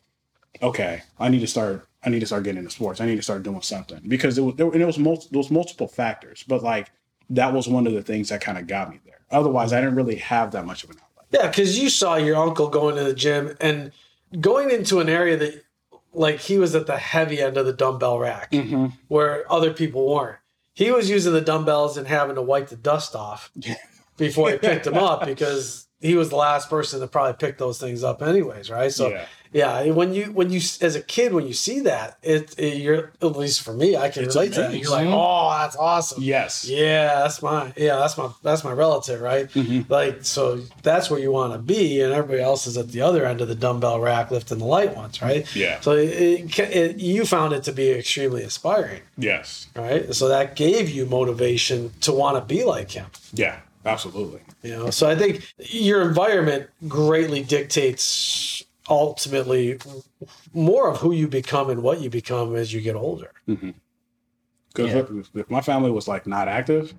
okay, 0.59 1.03
I 1.19 1.29
need 1.29 1.41
to 1.41 1.47
start. 1.47 1.87
I 2.03 2.09
need 2.09 2.21
to 2.21 2.25
start 2.25 2.41
getting 2.41 2.57
into 2.57 2.71
sports. 2.71 2.99
I 2.99 3.05
need 3.05 3.17
to 3.17 3.21
start 3.21 3.43
doing 3.43 3.61
something 3.61 4.01
because 4.07 4.35
it 4.39 4.41
was 4.41 4.55
there, 4.55 4.71
and 4.71 4.81
it 4.81 4.87
was 4.87 4.97
mul- 4.97 5.23
there 5.29 5.37
was 5.37 5.51
multiple 5.51 5.87
factors, 5.87 6.43
but 6.47 6.63
like 6.63 6.89
that 7.29 7.53
was 7.53 7.67
one 7.67 7.85
of 7.85 7.93
the 7.93 8.01
things 8.01 8.29
that 8.29 8.41
kind 8.41 8.57
of 8.57 8.65
got 8.65 8.89
me 8.89 9.01
there. 9.05 9.19
Otherwise, 9.29 9.71
I 9.71 9.81
didn't 9.81 9.97
really 9.97 10.15
have 10.15 10.49
that 10.53 10.65
much 10.65 10.83
of 10.83 10.89
an 10.89 10.97
outlet. 10.97 11.27
Yeah, 11.29 11.47
because 11.47 11.77
you 11.77 11.91
saw 11.91 12.15
your 12.15 12.37
uncle 12.37 12.69
going 12.69 12.95
to 12.95 13.03
the 13.03 13.13
gym 13.13 13.55
and 13.61 13.91
going 14.41 14.71
into 14.71 14.99
an 14.99 15.09
area 15.09 15.37
that, 15.37 15.64
like, 16.15 16.39
he 16.39 16.57
was 16.57 16.75
at 16.75 16.87
the 16.87 16.97
heavy 16.97 17.41
end 17.41 17.57
of 17.57 17.65
the 17.65 17.73
dumbbell 17.73 18.19
rack 18.19 18.51
Mm-hmm. 18.51 18.87
where 19.07 19.51
other 19.51 19.73
people 19.73 20.07
weren't. 20.13 20.37
He 20.73 20.91
was 20.91 21.09
using 21.09 21.33
the 21.33 21.41
dumbbells 21.41 21.97
and 21.97 22.07
having 22.07 22.35
to 22.35 22.41
wipe 22.41 22.67
the 22.69 22.75
dust 22.75 23.15
off 23.15 23.51
before 24.17 24.51
he 24.51 24.57
picked 24.57 24.83
them 24.85 24.95
up 24.97 25.25
because 25.25 25.87
he 26.05 26.15
was 26.15 26.29
the 26.29 26.35
last 26.35 26.69
person 26.69 26.99
to 27.01 27.07
probably 27.07 27.33
pick 27.33 27.57
those 27.57 27.79
things 27.79 28.03
up, 28.03 28.21
anyways, 28.21 28.69
right? 28.69 28.91
So, 28.91 29.09
yeah, 29.09 29.25
yeah, 29.53 29.89
when 29.91 30.13
you 30.13 30.25
when 30.33 30.49
you 30.49 30.57
as 30.81 30.95
a 30.95 31.01
kid 31.01 31.33
when 31.33 31.47
you 31.47 31.53
see 31.53 31.79
that, 31.81 32.17
it, 32.21 32.53
it 32.59 32.77
you're 32.77 33.11
at 33.21 33.37
least 33.37 33.61
for 33.61 33.73
me, 33.73 33.95
I 33.95 34.09
can 34.09 34.25
It's 34.25 34.35
relate 34.35 34.53
to 34.53 34.61
that. 34.61 34.73
You're 34.77 34.91
like, 34.91 35.07
oh, 35.09 35.49
that's 35.61 35.77
awesome. 35.77 36.21
yes, 36.21 36.67
Yeah, 36.67 37.21
that's 37.21 37.41
my 37.41 37.71
yeah, 37.77 37.95
that's 37.95 38.17
my 38.17 38.29
that's 38.43 38.63
my 38.65 38.73
relative, 38.73 39.21
right? 39.21 39.47
Mhm. 39.51 39.89
Like 39.89 40.25
so 40.25 40.59
that's 40.83 41.09
where 41.09 41.21
you 41.21 41.31
want 41.31 41.53
to 41.53 41.59
be, 41.59 42.01
and 42.01 42.11
everybody 42.13 42.41
else 42.43 42.67
is 42.67 42.77
at 42.77 42.89
the 42.89 43.01
other 43.01 43.25
end 43.25 43.39
of 43.39 43.47
the 43.47 43.55
dumbbell 43.55 44.01
rack 44.01 44.29
lifting 44.29 44.57
the 44.57 44.65
light 44.65 44.93
ones, 44.95 45.21
right? 45.21 45.43
yeah, 45.55 45.79
So 45.79 45.93
it, 45.93 46.09
it, 46.09 46.59
it, 46.59 46.97
you 46.99 47.25
found 47.25 47.53
it 47.53 47.63
to 47.63 47.71
be 47.71 47.91
extremely 47.91 48.43
inspiring, 48.43 49.01
yes, 49.17 49.67
right? 49.75 50.13
So 50.13 50.27
that 50.27 50.55
gave 50.57 50.89
you 50.89 51.05
motivation 51.05 51.91
to 52.01 52.11
want 52.11 52.35
to 52.35 52.41
be 52.55 52.65
like 52.65 52.91
him. 52.91 53.05
yeah, 53.33 53.59
absolutely. 53.85 54.41
You 54.63 54.71
know, 54.71 54.89
so 54.89 55.09
I 55.09 55.15
think 55.15 55.53
your 55.59 56.01
environment 56.01 56.69
greatly 56.87 57.43
dictates 57.43 58.63
ultimately 58.89 59.79
more 60.53 60.89
of 60.89 60.97
who 60.97 61.11
you 61.11 61.27
become 61.27 61.69
and 61.69 61.81
what 61.83 62.01
you 62.01 62.09
become 62.09 62.55
as 62.55 62.73
you 62.73 62.81
get 62.81 62.95
older. 62.95 63.31
Because 63.47 63.73
Yeah. 64.77 64.97
if, 65.19 65.35
if 65.35 65.49
my 65.49 65.61
family 65.61 65.91
was 65.91 66.07
like 66.07 66.27
not 66.27 66.47
active, 66.47 66.93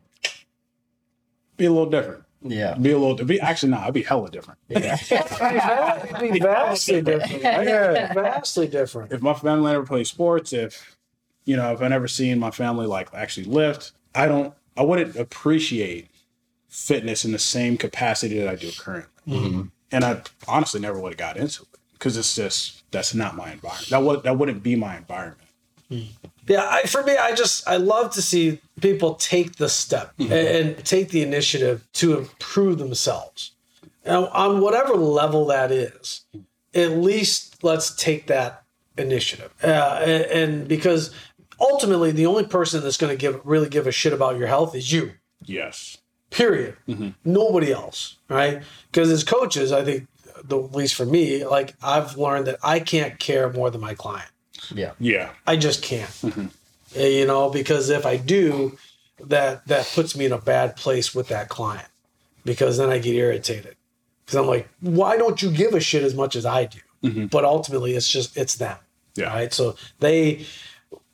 be 1.56 1.64
a 1.66 1.70
little 1.70 1.90
different. 1.90 2.22
Yeah. 2.42 2.74
Be 2.74 2.92
a 2.92 2.98
little. 2.98 3.14
Be 3.26 3.40
actually 3.40 3.70
not. 3.70 3.80
I'd 3.86 3.94
be 3.94 4.02
hella 4.02 4.30
different. 4.30 4.58
Yeah. 4.68 4.96
It'd 6.20 6.32
be 6.32 6.38
vastly 6.38 7.02
different. 7.02 7.42
Yeah. 7.42 8.12
Vastly 8.12 8.68
different. 8.68 9.12
if 9.12 9.22
my 9.22 9.34
family 9.34 9.72
never 9.72 9.84
played 9.84 10.06
sports, 10.06 10.52
if 10.52 10.96
you 11.44 11.56
know, 11.56 11.72
if 11.72 11.80
I 11.80 11.88
never 11.88 12.06
seen 12.08 12.38
my 12.38 12.50
family 12.50 12.86
like 12.86 13.08
actually 13.14 13.46
lift, 13.46 13.92
I 14.14 14.26
don't. 14.26 14.52
I 14.76 14.82
wouldn't 14.82 15.16
appreciate 15.16 16.10
fitness 16.68 17.24
in 17.24 17.32
the 17.32 17.38
same 17.38 17.76
capacity 17.76 18.38
that 18.38 18.48
I 18.48 18.54
do 18.56 18.70
currently. 18.72 19.10
Mhm. 19.26 19.70
And 19.92 20.04
I 20.04 20.22
honestly 20.48 20.80
never 20.80 20.98
would 20.98 21.12
have 21.12 21.18
got 21.18 21.36
into 21.36 21.62
it 21.62 21.78
because 21.92 22.16
it's 22.16 22.34
just 22.34 22.82
that's 22.90 23.14
not 23.14 23.36
my 23.36 23.52
environment. 23.52 23.88
That 23.90 24.02
would 24.02 24.22
that 24.24 24.38
wouldn't 24.38 24.62
be 24.62 24.76
my 24.76 24.96
environment. 24.96 25.40
Yeah, 26.48 26.66
I, 26.68 26.82
for 26.82 27.02
me, 27.04 27.16
I 27.16 27.32
just 27.34 27.66
I 27.68 27.76
love 27.76 28.12
to 28.14 28.22
see 28.22 28.60
people 28.80 29.14
take 29.14 29.56
the 29.56 29.68
step 29.68 30.12
and, 30.18 30.32
and 30.32 30.84
take 30.84 31.10
the 31.10 31.22
initiative 31.22 31.86
to 31.94 32.18
improve 32.18 32.78
themselves, 32.78 33.52
and 34.04 34.26
on 34.28 34.60
whatever 34.60 34.94
level 34.94 35.46
that 35.46 35.70
is. 35.70 36.22
At 36.74 36.90
least 36.98 37.62
let's 37.64 37.94
take 37.94 38.26
that 38.26 38.64
initiative, 38.98 39.50
uh, 39.62 40.00
and, 40.04 40.24
and 40.24 40.68
because 40.68 41.10
ultimately, 41.58 42.10
the 42.10 42.26
only 42.26 42.44
person 42.44 42.82
that's 42.82 42.98
going 42.98 43.16
to 43.16 43.18
give 43.18 43.40
really 43.44 43.68
give 43.68 43.86
a 43.86 43.92
shit 43.92 44.12
about 44.12 44.36
your 44.38 44.48
health 44.48 44.74
is 44.74 44.92
you. 44.92 45.12
Yes. 45.44 45.98
Period. 46.30 46.76
Mhm. 46.88 47.14
Nobody 47.24 47.72
else, 47.72 48.16
right? 48.28 48.62
Because 48.90 49.10
as 49.10 49.24
coaches, 49.24 49.72
I 49.72 49.84
think, 49.84 50.06
the, 50.44 50.62
at 50.62 50.74
least 50.74 50.94
for 50.94 51.06
me, 51.06 51.44
like 51.46 51.74
I've 51.82 52.16
learned 52.18 52.46
that 52.46 52.58
I 52.62 52.80
can't 52.80 53.18
care 53.18 53.50
more 53.50 53.70
than 53.70 53.80
my 53.80 53.94
client. 53.94 54.28
Yeah. 54.74 54.92
Yeah. 54.98 55.30
I 55.46 55.56
just 55.56 55.82
can't. 55.82 56.10
Mhm. 56.22 56.50
Uh, 56.96 57.00
You 57.00 57.26
know, 57.26 57.48
because 57.50 57.88
if 57.90 58.04
I 58.06 58.16
do, 58.16 58.76
that 59.20 59.66
that 59.66 59.86
puts 59.94 60.14
me 60.16 60.26
in 60.26 60.32
a 60.32 60.38
bad 60.38 60.76
place 60.76 61.14
with 61.14 61.28
that 61.28 61.48
client 61.48 61.88
because 62.44 62.76
then 62.76 62.90
I 62.90 62.98
get 62.98 63.14
irritated 63.14 63.76
because 64.24 64.36
I'm 64.38 64.46
like, 64.46 64.68
why 64.80 65.16
don't 65.16 65.40
you 65.40 65.50
give 65.50 65.72
a 65.74 65.80
shit 65.80 66.02
as 66.02 66.14
much 66.14 66.36
as 66.36 66.44
I 66.44 66.64
do? 66.66 66.80
Mhm. 67.02 67.30
But 67.30 67.44
ultimately, 67.44 67.94
it's 67.94 68.08
just 68.10 68.36
it's 68.36 68.56
them, 68.56 68.76
Yeah. 69.14 69.28
right? 69.32 69.54
So 69.54 69.76
they, 70.00 70.44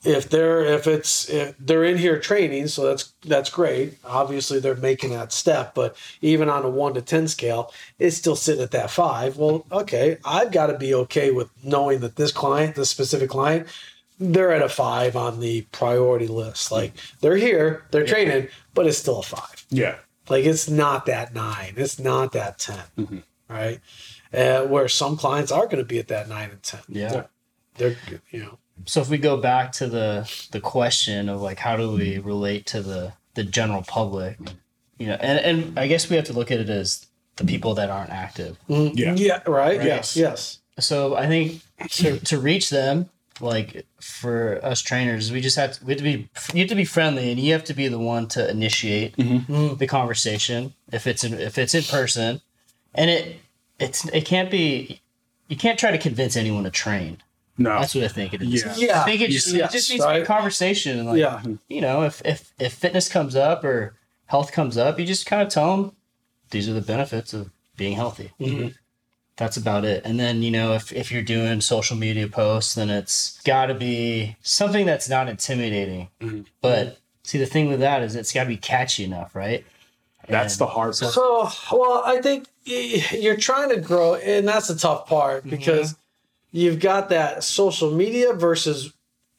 if 0.05 0.29
they're 0.29 0.65
if 0.65 0.87
it's 0.87 1.29
if 1.29 1.55
they're 1.59 1.85
in 1.85 1.99
here 1.99 2.19
training, 2.19 2.69
so 2.69 2.87
that's 2.87 3.13
that's 3.25 3.51
great. 3.51 3.99
Obviously, 4.05 4.59
they're 4.61 4.75
making 4.75 5.11
that 5.11 5.33
step, 5.33 5.75
but 5.75 5.97
even 6.21 6.49
on 6.49 6.65
a 6.65 6.71
one 6.71 6.95
to 6.95 7.03
ten 7.03 7.29
scale, 7.29 7.73
it's 7.99 8.17
still 8.17 8.37
sitting 8.37 8.63
at 8.63 8.73
that 8.73 8.91
five. 8.91 9.37
Well, 9.37 9.67
okay, 9.71 10.19
I've 10.25 10.53
got 10.53 10.67
to 10.69 10.79
be 10.79 10.95
okay 10.95 11.31
with 11.31 11.51
knowing 11.63 12.01
that 12.01 12.17
this 12.17 12.33
client, 12.33 12.75
this 12.75 12.91
specific 12.91 13.31
client, 13.31 13.69
they're 14.19 14.53
at 14.53 14.63
a 14.63 14.69
five 14.69 15.17
on 15.17 15.41
the 15.41 15.63
priority 15.73 16.27
list. 16.27 16.73
Like 16.73 16.93
they're 17.21 17.37
here, 17.37 17.85
they're 17.91 18.07
training, 18.07 18.49
but 18.75 18.87
it's 18.87 18.99
still 18.99 19.21
a 19.21 19.23
five. 19.23 19.65
Yeah. 19.71 19.97
Like 20.29 20.45
it's 20.45 20.69
not 20.69 21.07
that 21.07 21.35
nine, 21.35 21.75
it's 21.77 21.99
not 21.99 22.33
that 22.33 22.59
10 22.59 23.25
right? 23.53 23.81
Uh, 24.33 24.63
where 24.63 24.89
some 24.89 25.17
clients 25.17 25.53
are 25.53 25.67
going 25.67 25.79
to 25.79 25.85
be 25.85 25.99
at 25.99 26.09
that 26.09 26.29
nine 26.29 26.51
and 26.51 26.63
ten. 26.63 26.81
Yeah. 26.89 27.25
They're 27.77 27.97
you 28.31 28.41
know. 28.41 28.59
So 28.87 29.01
if 29.01 29.09
we 29.09 29.19
go 29.19 29.37
back 29.37 29.73
to 29.73 29.87
the 29.87 30.31
the 30.51 30.61
question 30.61 31.29
of 31.29 31.41
like 31.41 31.59
how 31.59 31.77
do 31.77 31.93
we 31.93 32.19
relate 32.19 32.67
to 32.67 32.83
the 32.83 33.13
the 33.35 33.45
general 33.45 33.83
public, 33.83 34.39
you 34.99 35.07
know, 35.07 35.17
and 35.21 35.39
and 35.39 35.79
I 35.79 35.87
guess 35.87 36.09
we 36.11 36.17
have 36.17 36.27
to 36.27 36.33
look 36.33 36.51
at 36.51 36.61
it 36.61 36.69
as 36.69 37.07
the 37.37 37.45
people 37.45 37.75
that 37.75 37.91
aren't 37.91 38.11
active. 38.11 38.59
Mm-hmm. 38.69 38.97
Yeah. 38.97 39.15
Yeah, 39.15 39.41
right? 39.47 39.79
Right. 39.79 39.87
Yes, 39.87 40.17
yes. 40.17 40.59
So 40.79 41.17
I 41.17 41.27
think 41.27 41.63
to 41.91 42.19
to 42.19 42.39
reach 42.39 42.71
them, 42.71 43.09
like 43.41 43.87
for 44.01 44.61
us 44.65 44.81
trainers, 44.81 45.33
we 45.33 45.41
just 45.41 45.57
have 45.57 45.73
to, 45.73 45.85
we 45.85 45.93
have 45.93 45.99
to 45.99 46.05
be 46.05 46.29
you 46.55 46.61
have 46.61 46.69
to 46.69 46.75
be 46.75 46.85
friendly, 46.85 47.31
and 47.31 47.41
you 47.41 47.53
have 47.53 47.65
to 47.65 47.75
be 47.75 47.89
the 47.89 47.99
one 47.99 48.29
to 48.29 48.51
initiate 48.51 49.17
mm-hmm. 49.17 49.53
Mm-hmm. 49.53 49.77
the 49.77 49.87
conversation 49.87 50.75
if 50.91 51.07
it's 51.07 51.25
in, 51.25 51.35
if 51.35 51.59
it's 51.59 51.75
in 51.75 51.83
person, 51.85 52.41
and 52.95 53.11
it 53.11 53.37
it's 53.79 54.07
it 54.09 54.25
can't 54.25 54.51
be 54.51 55.01
you 55.49 55.57
can't 55.57 55.79
try 55.79 55.91
to 55.91 55.99
convince 55.99 56.37
anyone 56.37 56.65
to 56.65 56.71
train. 56.71 57.19
No. 57.59 57.81
That's 57.81 57.95
what 57.95 58.05
I 58.05 58.09
think 58.09 58.35
it 58.35 58.43
is. 58.43 58.65
Yeah. 58.65 58.75
Yeah. 58.77 59.03
I 59.03 59.05
think 59.05 59.21
it 59.21 59.31
just, 59.31 59.53
Yes, 59.53 59.71
it 59.71 59.77
just 59.77 59.91
needs 59.91 60.05
to 60.05 60.13
be 60.13 60.21
a 60.21 60.25
conversation. 60.25 60.99
And 60.99 61.09
like, 61.09 61.19
Yeah. 61.19 61.43
you 61.69 61.81
know, 61.81 62.03
if, 62.03 62.23
if, 62.25 62.53
if 62.59 62.73
fitness 62.73 63.09
comes 63.09 63.37
up 63.37 63.63
or 63.65 63.95
health 64.27 64.53
comes 64.53 64.77
up, 64.79 64.99
you 64.99 65.05
just 65.05 65.27
kind 65.27 65.43
of 65.43 65.49
tell 65.49 65.77
them 65.77 65.93
these 66.51 66.69
are 66.69 66.73
the 66.73 66.81
benefits 66.81 67.35
of 67.35 67.51
being 67.77 67.95
healthy. 67.95 68.33
Mm-hmm. 68.41 68.69
That's 69.37 69.57
about 69.57 69.85
it. 69.85 70.03
And 70.05 70.21
then, 70.21 70.43
you 70.43 70.51
know, 70.51 70.75
if, 70.75 70.93
if 70.93 71.11
you're 71.11 71.23
doing 71.23 71.61
social 71.61 71.97
media 71.97 72.29
posts, 72.29 72.75
then 72.75 72.91
it's 72.91 73.41
got 73.43 73.67
to 73.67 73.75
be 73.75 74.37
something 74.43 74.87
that's 74.87 75.09
not 75.09 75.29
intimidating. 75.29 76.09
Mm-hmm. 76.21 76.43
But 76.61 76.99
see, 77.23 77.39
the 77.39 77.47
thing 77.47 77.69
with 77.69 77.81
that 77.81 78.03
is 78.03 78.15
it's 78.15 78.33
got 78.33 78.45
to 78.45 78.49
be 78.49 78.57
catchy 78.57 79.05
enough, 79.05 79.35
right? 79.35 79.65
That's 80.29 80.57
the 80.57 80.67
hard 80.67 80.97
part. 80.99 81.13
So, 81.13 81.49
well, 81.73 82.03
I 82.07 82.21
think 82.21 82.47
you're 82.65 83.37
trying 83.37 83.71
to 83.71 83.81
grow, 83.81 84.15
and 84.15 84.47
that's 84.47 84.69
the 84.69 84.77
tough 84.77 85.07
part 85.07 85.49
because 85.49 85.97
you've 86.53 86.79
got 86.79 87.09
that 87.09 87.43
social 87.43 87.91
media 87.91 88.33
versus, 88.33 88.93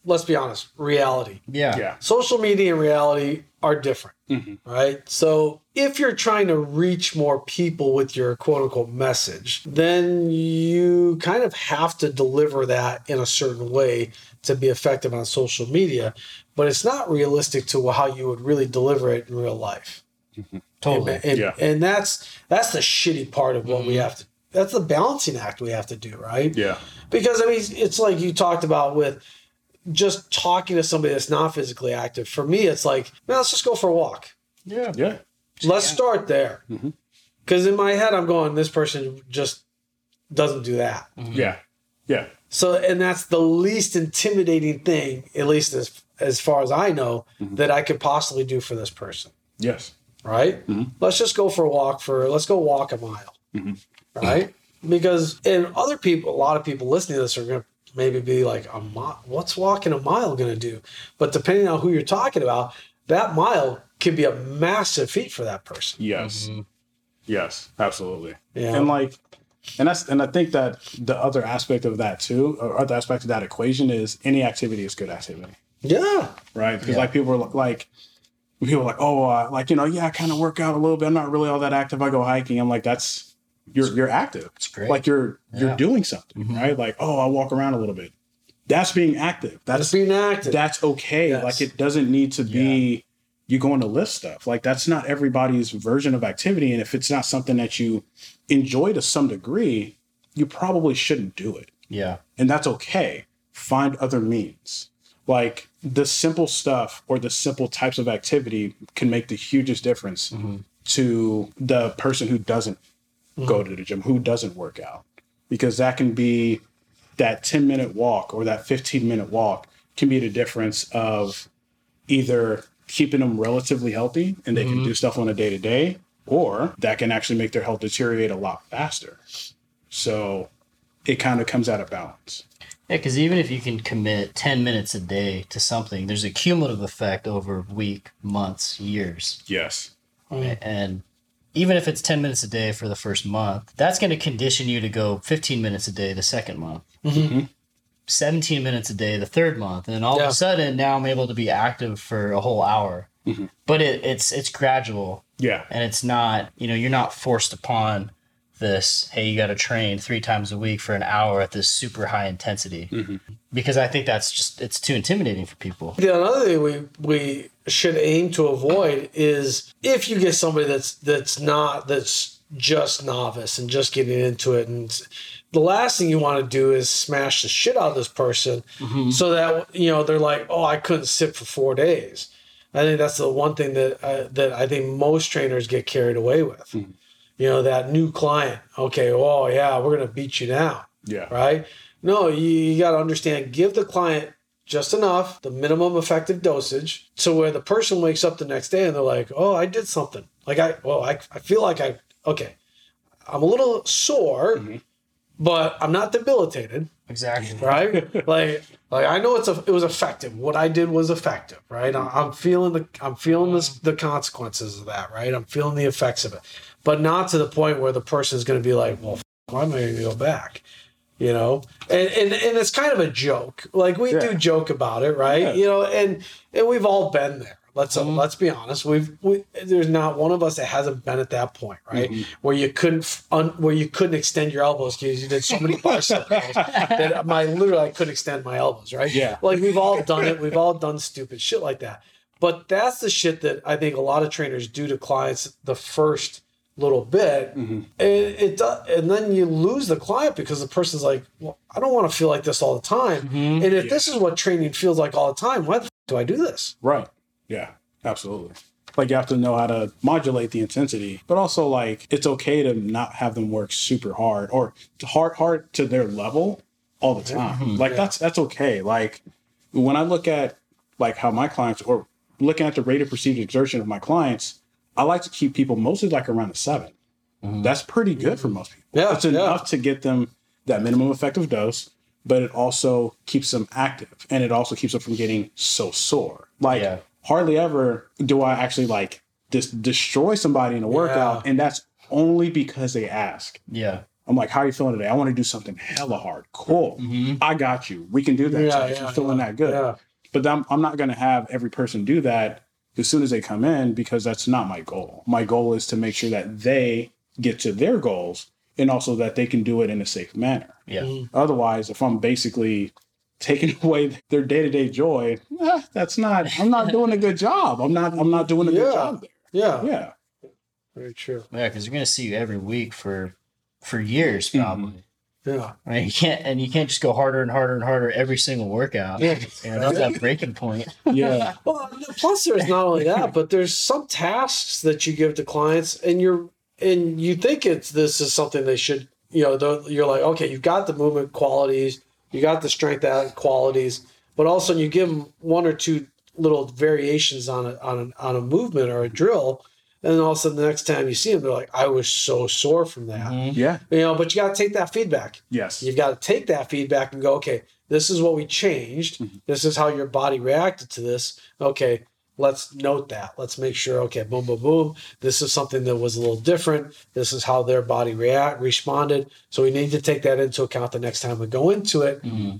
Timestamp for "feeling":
212.32-212.74, 213.16-213.54, 215.46-215.76, 294.72-294.94, 299.12-299.38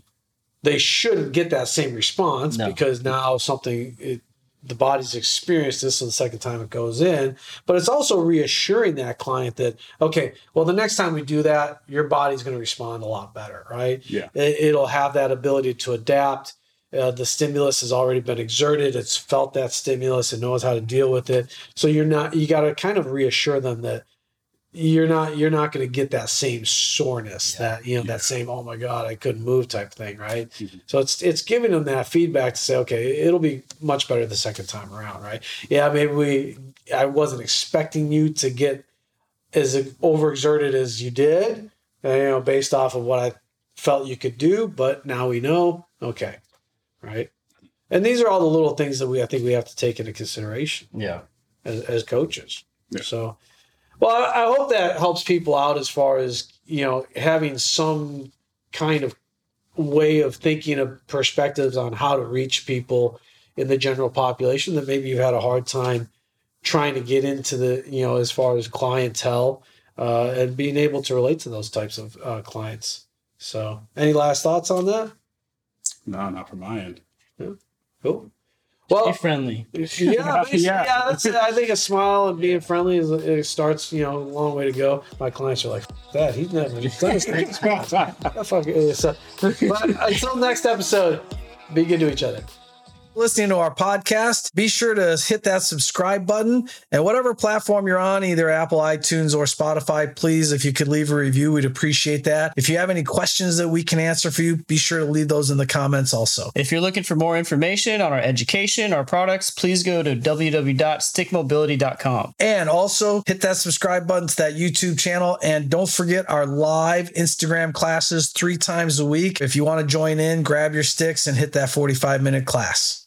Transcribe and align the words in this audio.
They 0.62 0.78
shouldn't 0.78 1.34
get 1.34 1.50
that 1.50 1.68
same 1.68 1.94
response 1.94 2.58
No. 2.58 2.68
because 2.68 3.04
now 3.04 3.38
something 3.38 3.98
it, 4.00 4.22
the 4.66 4.76
body's 4.76 5.14
experienced 5.14 5.82
this 5.82 6.00
the 6.00 6.12
second 6.12 6.40
time 6.40 6.62
it 6.62 6.70
goes 6.70 7.02
in. 7.02 7.36
But 7.66 7.76
it's 7.76 7.90
also 7.90 8.22
reassuring 8.22 8.96
that 8.96 9.18
client 9.18 9.58
that, 9.58 9.78
okay, 10.00 10.34
well, 10.54 10.64
the 10.64 10.74
next 10.74 10.96
time 10.96 11.14
we 11.14 11.22
do 11.22 11.42
that, 11.44 11.82
your 11.88 12.06
body's 12.06 12.44
going 12.44 12.56
to 12.56 12.60
respond 12.60 13.04
a 13.04 13.08
lot 13.08 13.34
better, 13.34 13.66
right? 13.70 14.02
Yeah. 14.10 14.30
It, 14.34 14.60
it'll 14.62 14.88
have 14.88 15.14
that 15.14 15.32
ability 15.32 15.74
to 15.76 15.94
adapt. 15.94 16.54
Uh, 16.98 17.12
the 17.12 17.26
stimulus 17.26 17.82
has 17.82 17.92
already 17.92 18.20
been 18.20 18.38
exerted. 18.38 18.96
It's 18.96 19.18
felt 19.18 19.54
that 19.54 19.72
stimulus 19.72 20.32
and 20.32 20.42
knows 20.42 20.64
how 20.64 20.74
to 20.74 20.82
deal 20.82 21.12
with 21.12 21.30
it. 21.30 21.56
So 21.76 21.88
you're 21.88 22.06
not, 22.06 22.36
you 22.36 22.48
got 22.48 22.62
to 22.62 22.76
kind 22.76 22.98
of 22.98 23.12
reassure 23.12 23.60
them 23.60 23.82
that 23.82 24.04
you're 24.76 25.08
not, 25.08 25.38
you're 25.38 25.52
not 25.52 25.72
going 25.72 25.86
to 25.86 25.92
get 25.92 26.12
that 26.12 26.30
same 26.30 26.66
soreness 26.66 27.56
that, 27.56 27.86
you 27.86 27.96
know, 27.98 28.04
that 28.04 28.22
same, 28.22 28.50
oh 28.50 28.64
my 28.64 28.76
God, 28.76 29.06
I 29.06 29.16
couldn't 29.16 29.44
move 29.44 29.68
type 29.68 29.94
thing, 29.94 30.18
right? 30.18 30.52
So 30.88 30.98
it's, 31.00 31.22
it's 31.22 31.44
giving 31.44 31.72
them 31.72 31.84
that 31.84 32.08
feedback 32.08 32.56
to 32.56 32.60
say, 32.60 32.76
okay, 32.78 33.18
it'll 33.22 33.40
be 33.40 33.62
much 33.82 34.08
better 34.08 34.26
the 34.26 34.36
second 34.36 34.68
time 34.68 34.92
around, 34.94 35.22
right? 35.22 35.44
Yeah, 35.70 35.90
maybe 35.90 36.14
we, 36.14 36.58
I 36.94 37.06
wasn't 37.06 37.42
expecting 37.42 38.12
you 38.12 38.30
to 38.30 38.50
get 38.50 38.84
as 39.54 39.76
overexerted 39.76 40.74
as 40.74 41.02
you 41.04 41.12
did, 41.12 41.70
you 42.04 42.10
know, 42.10 42.42
based 42.42 42.74
off 42.74 42.96
of 42.96 43.04
what 43.04 43.20
I 43.20 43.34
felt 43.78 44.08
you 44.08 44.18
could 44.18 44.40
do, 44.40 44.68
but 44.68 45.06
now 45.06 45.30
we 45.30 45.40
know, 45.40 45.86
okay, 46.02 46.38
right? 47.04 47.30
And 47.92 48.04
these 48.06 48.22
are 48.22 48.28
all 48.28 48.40
the 48.40 48.46
little 48.46 48.76
things 48.76 48.98
that 49.00 49.08
we, 49.08 49.22
I 49.22 49.26
think 49.28 49.44
we 49.44 49.52
have 49.54 49.66
to 49.66 49.76
take 49.76 50.00
into 50.00 50.14
consideration 50.14 50.88
Yeah. 50.96 51.22
as, 51.66 51.82
as 51.84 52.04
coaches. 52.04 52.64
Yeah. 52.90 53.02
So, 53.02 53.38
well, 54.00 54.12
I, 54.12 54.44
I 54.44 54.46
hope 54.56 54.70
that 54.72 54.98
helps 54.98 55.24
people 55.24 55.56
out 55.56 55.78
as 55.78 55.90
far 55.90 56.18
as 56.18 56.52
you 56.66 56.84
know 56.86 57.06
having 57.16 57.58
some 57.58 58.32
kind 58.72 59.04
of 59.04 59.16
way 59.76 60.22
of 60.22 60.36
thinking 60.36 60.80
of 60.80 61.06
perspectives 61.08 61.76
on 61.78 61.94
how 61.94 62.16
to 62.16 62.24
reach 62.24 62.66
people 62.66 63.20
in 63.58 63.68
the 63.68 63.78
general 63.78 64.10
population 64.10 64.76
that 64.76 64.88
maybe 64.88 65.10
you've 65.10 65.20
had 65.20 65.34
a 65.34 65.42
hard 65.42 65.66
time 65.68 66.10
trying 66.64 66.94
to 66.96 67.02
get 67.02 67.24
into 67.24 67.58
the 67.58 67.84
you 67.88 68.02
know 68.04 68.16
as 68.18 68.32
far 68.32 68.58
as 68.58 68.68
clientele 68.68 69.62
uh, 69.98 70.30
and 70.36 70.58
being 70.58 70.78
able 70.78 71.02
to 71.04 71.14
relate 71.14 71.40
to 71.40 71.50
those 71.50 71.70
types 71.70 71.98
of 71.98 72.18
uh, 72.24 72.42
clients. 72.42 73.06
So, 73.38 73.82
any 73.96 74.14
last 74.14 74.42
thoughts 74.44 74.72
on 74.72 74.86
that? 74.86 75.12
No, 76.06 76.30
not 76.30 76.50
from 76.50 76.60
my 76.60 76.80
end. 76.80 77.02
Cool. 78.02 78.32
Well, 78.90 79.08
Be 79.08 79.14
friendly. 79.14 79.68
yeah, 79.74 79.88
yeah. 79.98 80.44
Yeah. 80.52 81.04
that's 81.08 81.26
it. 81.26 81.36
I 81.36 81.52
think 81.52 81.70
a 81.70 81.76
smile 81.76 82.28
and 82.28 82.40
being 82.40 82.60
friendly 82.60 82.98
is 82.98 83.10
it 83.12 83.46
starts. 83.46 83.94
You 83.94 84.04
know, 84.04 84.18
a 84.18 84.20
long 84.20 84.56
way 84.56 84.66
to 84.66 84.72
go. 84.72 85.04
My 85.20 85.30
clients 85.30 85.64
are 85.66 85.70
like, 85.70 85.86
"That 86.14 86.36
he's 86.36 86.52
never 86.52 86.70
done 86.70 86.82
this 86.82 87.26
thing." 87.26 87.48
Fuck 88.44 88.68
is. 88.68 89.00
So, 89.00 89.16
but 89.42 89.84
until 90.10 90.36
next 90.36 90.66
episode, 90.66 91.22
be 91.74 91.86
good 91.86 92.02
to 92.02 92.12
each 92.12 92.24
other. 92.24 92.44
Listening 93.16 93.50
to 93.50 93.58
our 93.58 93.74
podcast, 93.74 94.54
be 94.54 94.68
sure 94.68 94.94
to 94.94 95.18
hit 95.28 95.44
that 95.44 95.62
subscribe 95.62 96.26
button. 96.26 96.70
And 96.92 97.04
whatever 97.04 97.36
platform 97.36 97.88
you're 97.88 98.00
on, 98.00 98.24
either 98.24 98.50
Apple, 98.50 98.80
iTunes, 98.80 99.36
or 99.36 99.44
Spotify, 99.46 100.16
please, 100.16 100.52
if 100.52 100.66
you 100.66 100.74
could 100.74 100.88
leave 100.88 101.12
a 101.12 101.16
review, 101.16 101.54
we'd 101.54 101.66
appreciate 101.66 102.24
that. 102.24 102.54
If 102.58 102.70
you 102.70 102.78
have 102.78 102.90
any 102.90 103.04
questions 103.04 103.58
that 103.58 103.70
we 103.70 103.84
can 103.84 104.00
answer 104.00 104.32
for 104.32 104.42
you, 104.42 104.58
be 104.58 104.78
sure 104.78 104.98
to 105.00 105.06
leave 105.06 105.28
those 105.28 105.52
in 105.52 105.58
the 105.58 105.68
comments 105.68 106.14
also. 106.14 106.52
If 106.56 106.72
you're 106.72 106.82
looking 106.82 107.04
for 107.04 107.16
more 107.16 107.38
information 107.38 108.02
on 108.02 108.12
our 108.12 108.20
education, 108.20 108.94
our 108.94 109.06
products, 109.06 109.52
please 109.52 109.84
go 109.84 110.02
to 110.04 110.16
www.stickmobility.com. 110.16 112.34
And 112.40 112.70
also 112.70 113.24
hit 113.28 113.42
that 113.42 113.58
subscribe 113.58 114.08
button 114.08 114.28
to 114.28 114.36
that 114.38 114.54
YouTube 114.54 114.98
channel. 115.00 115.38
And 115.44 115.70
don't 115.70 115.90
forget 115.90 116.30
our 116.30 116.46
live 116.46 117.12
Instagram 117.14 117.74
classes 117.74 118.30
three 118.30 118.58
times 118.58 119.00
a 119.00 119.06
week. 119.06 119.42
If 119.42 119.56
you 119.56 119.66
want 119.66 119.82
to 119.82 119.88
join 119.88 120.20
in, 120.20 120.44
grab 120.44 120.74
your 120.74 120.84
sticks 120.84 121.28
and 121.28 121.38
hit 121.38 121.54
that 121.54 121.70
45 121.70 122.22
minute 122.22 122.46
class. 122.46 123.03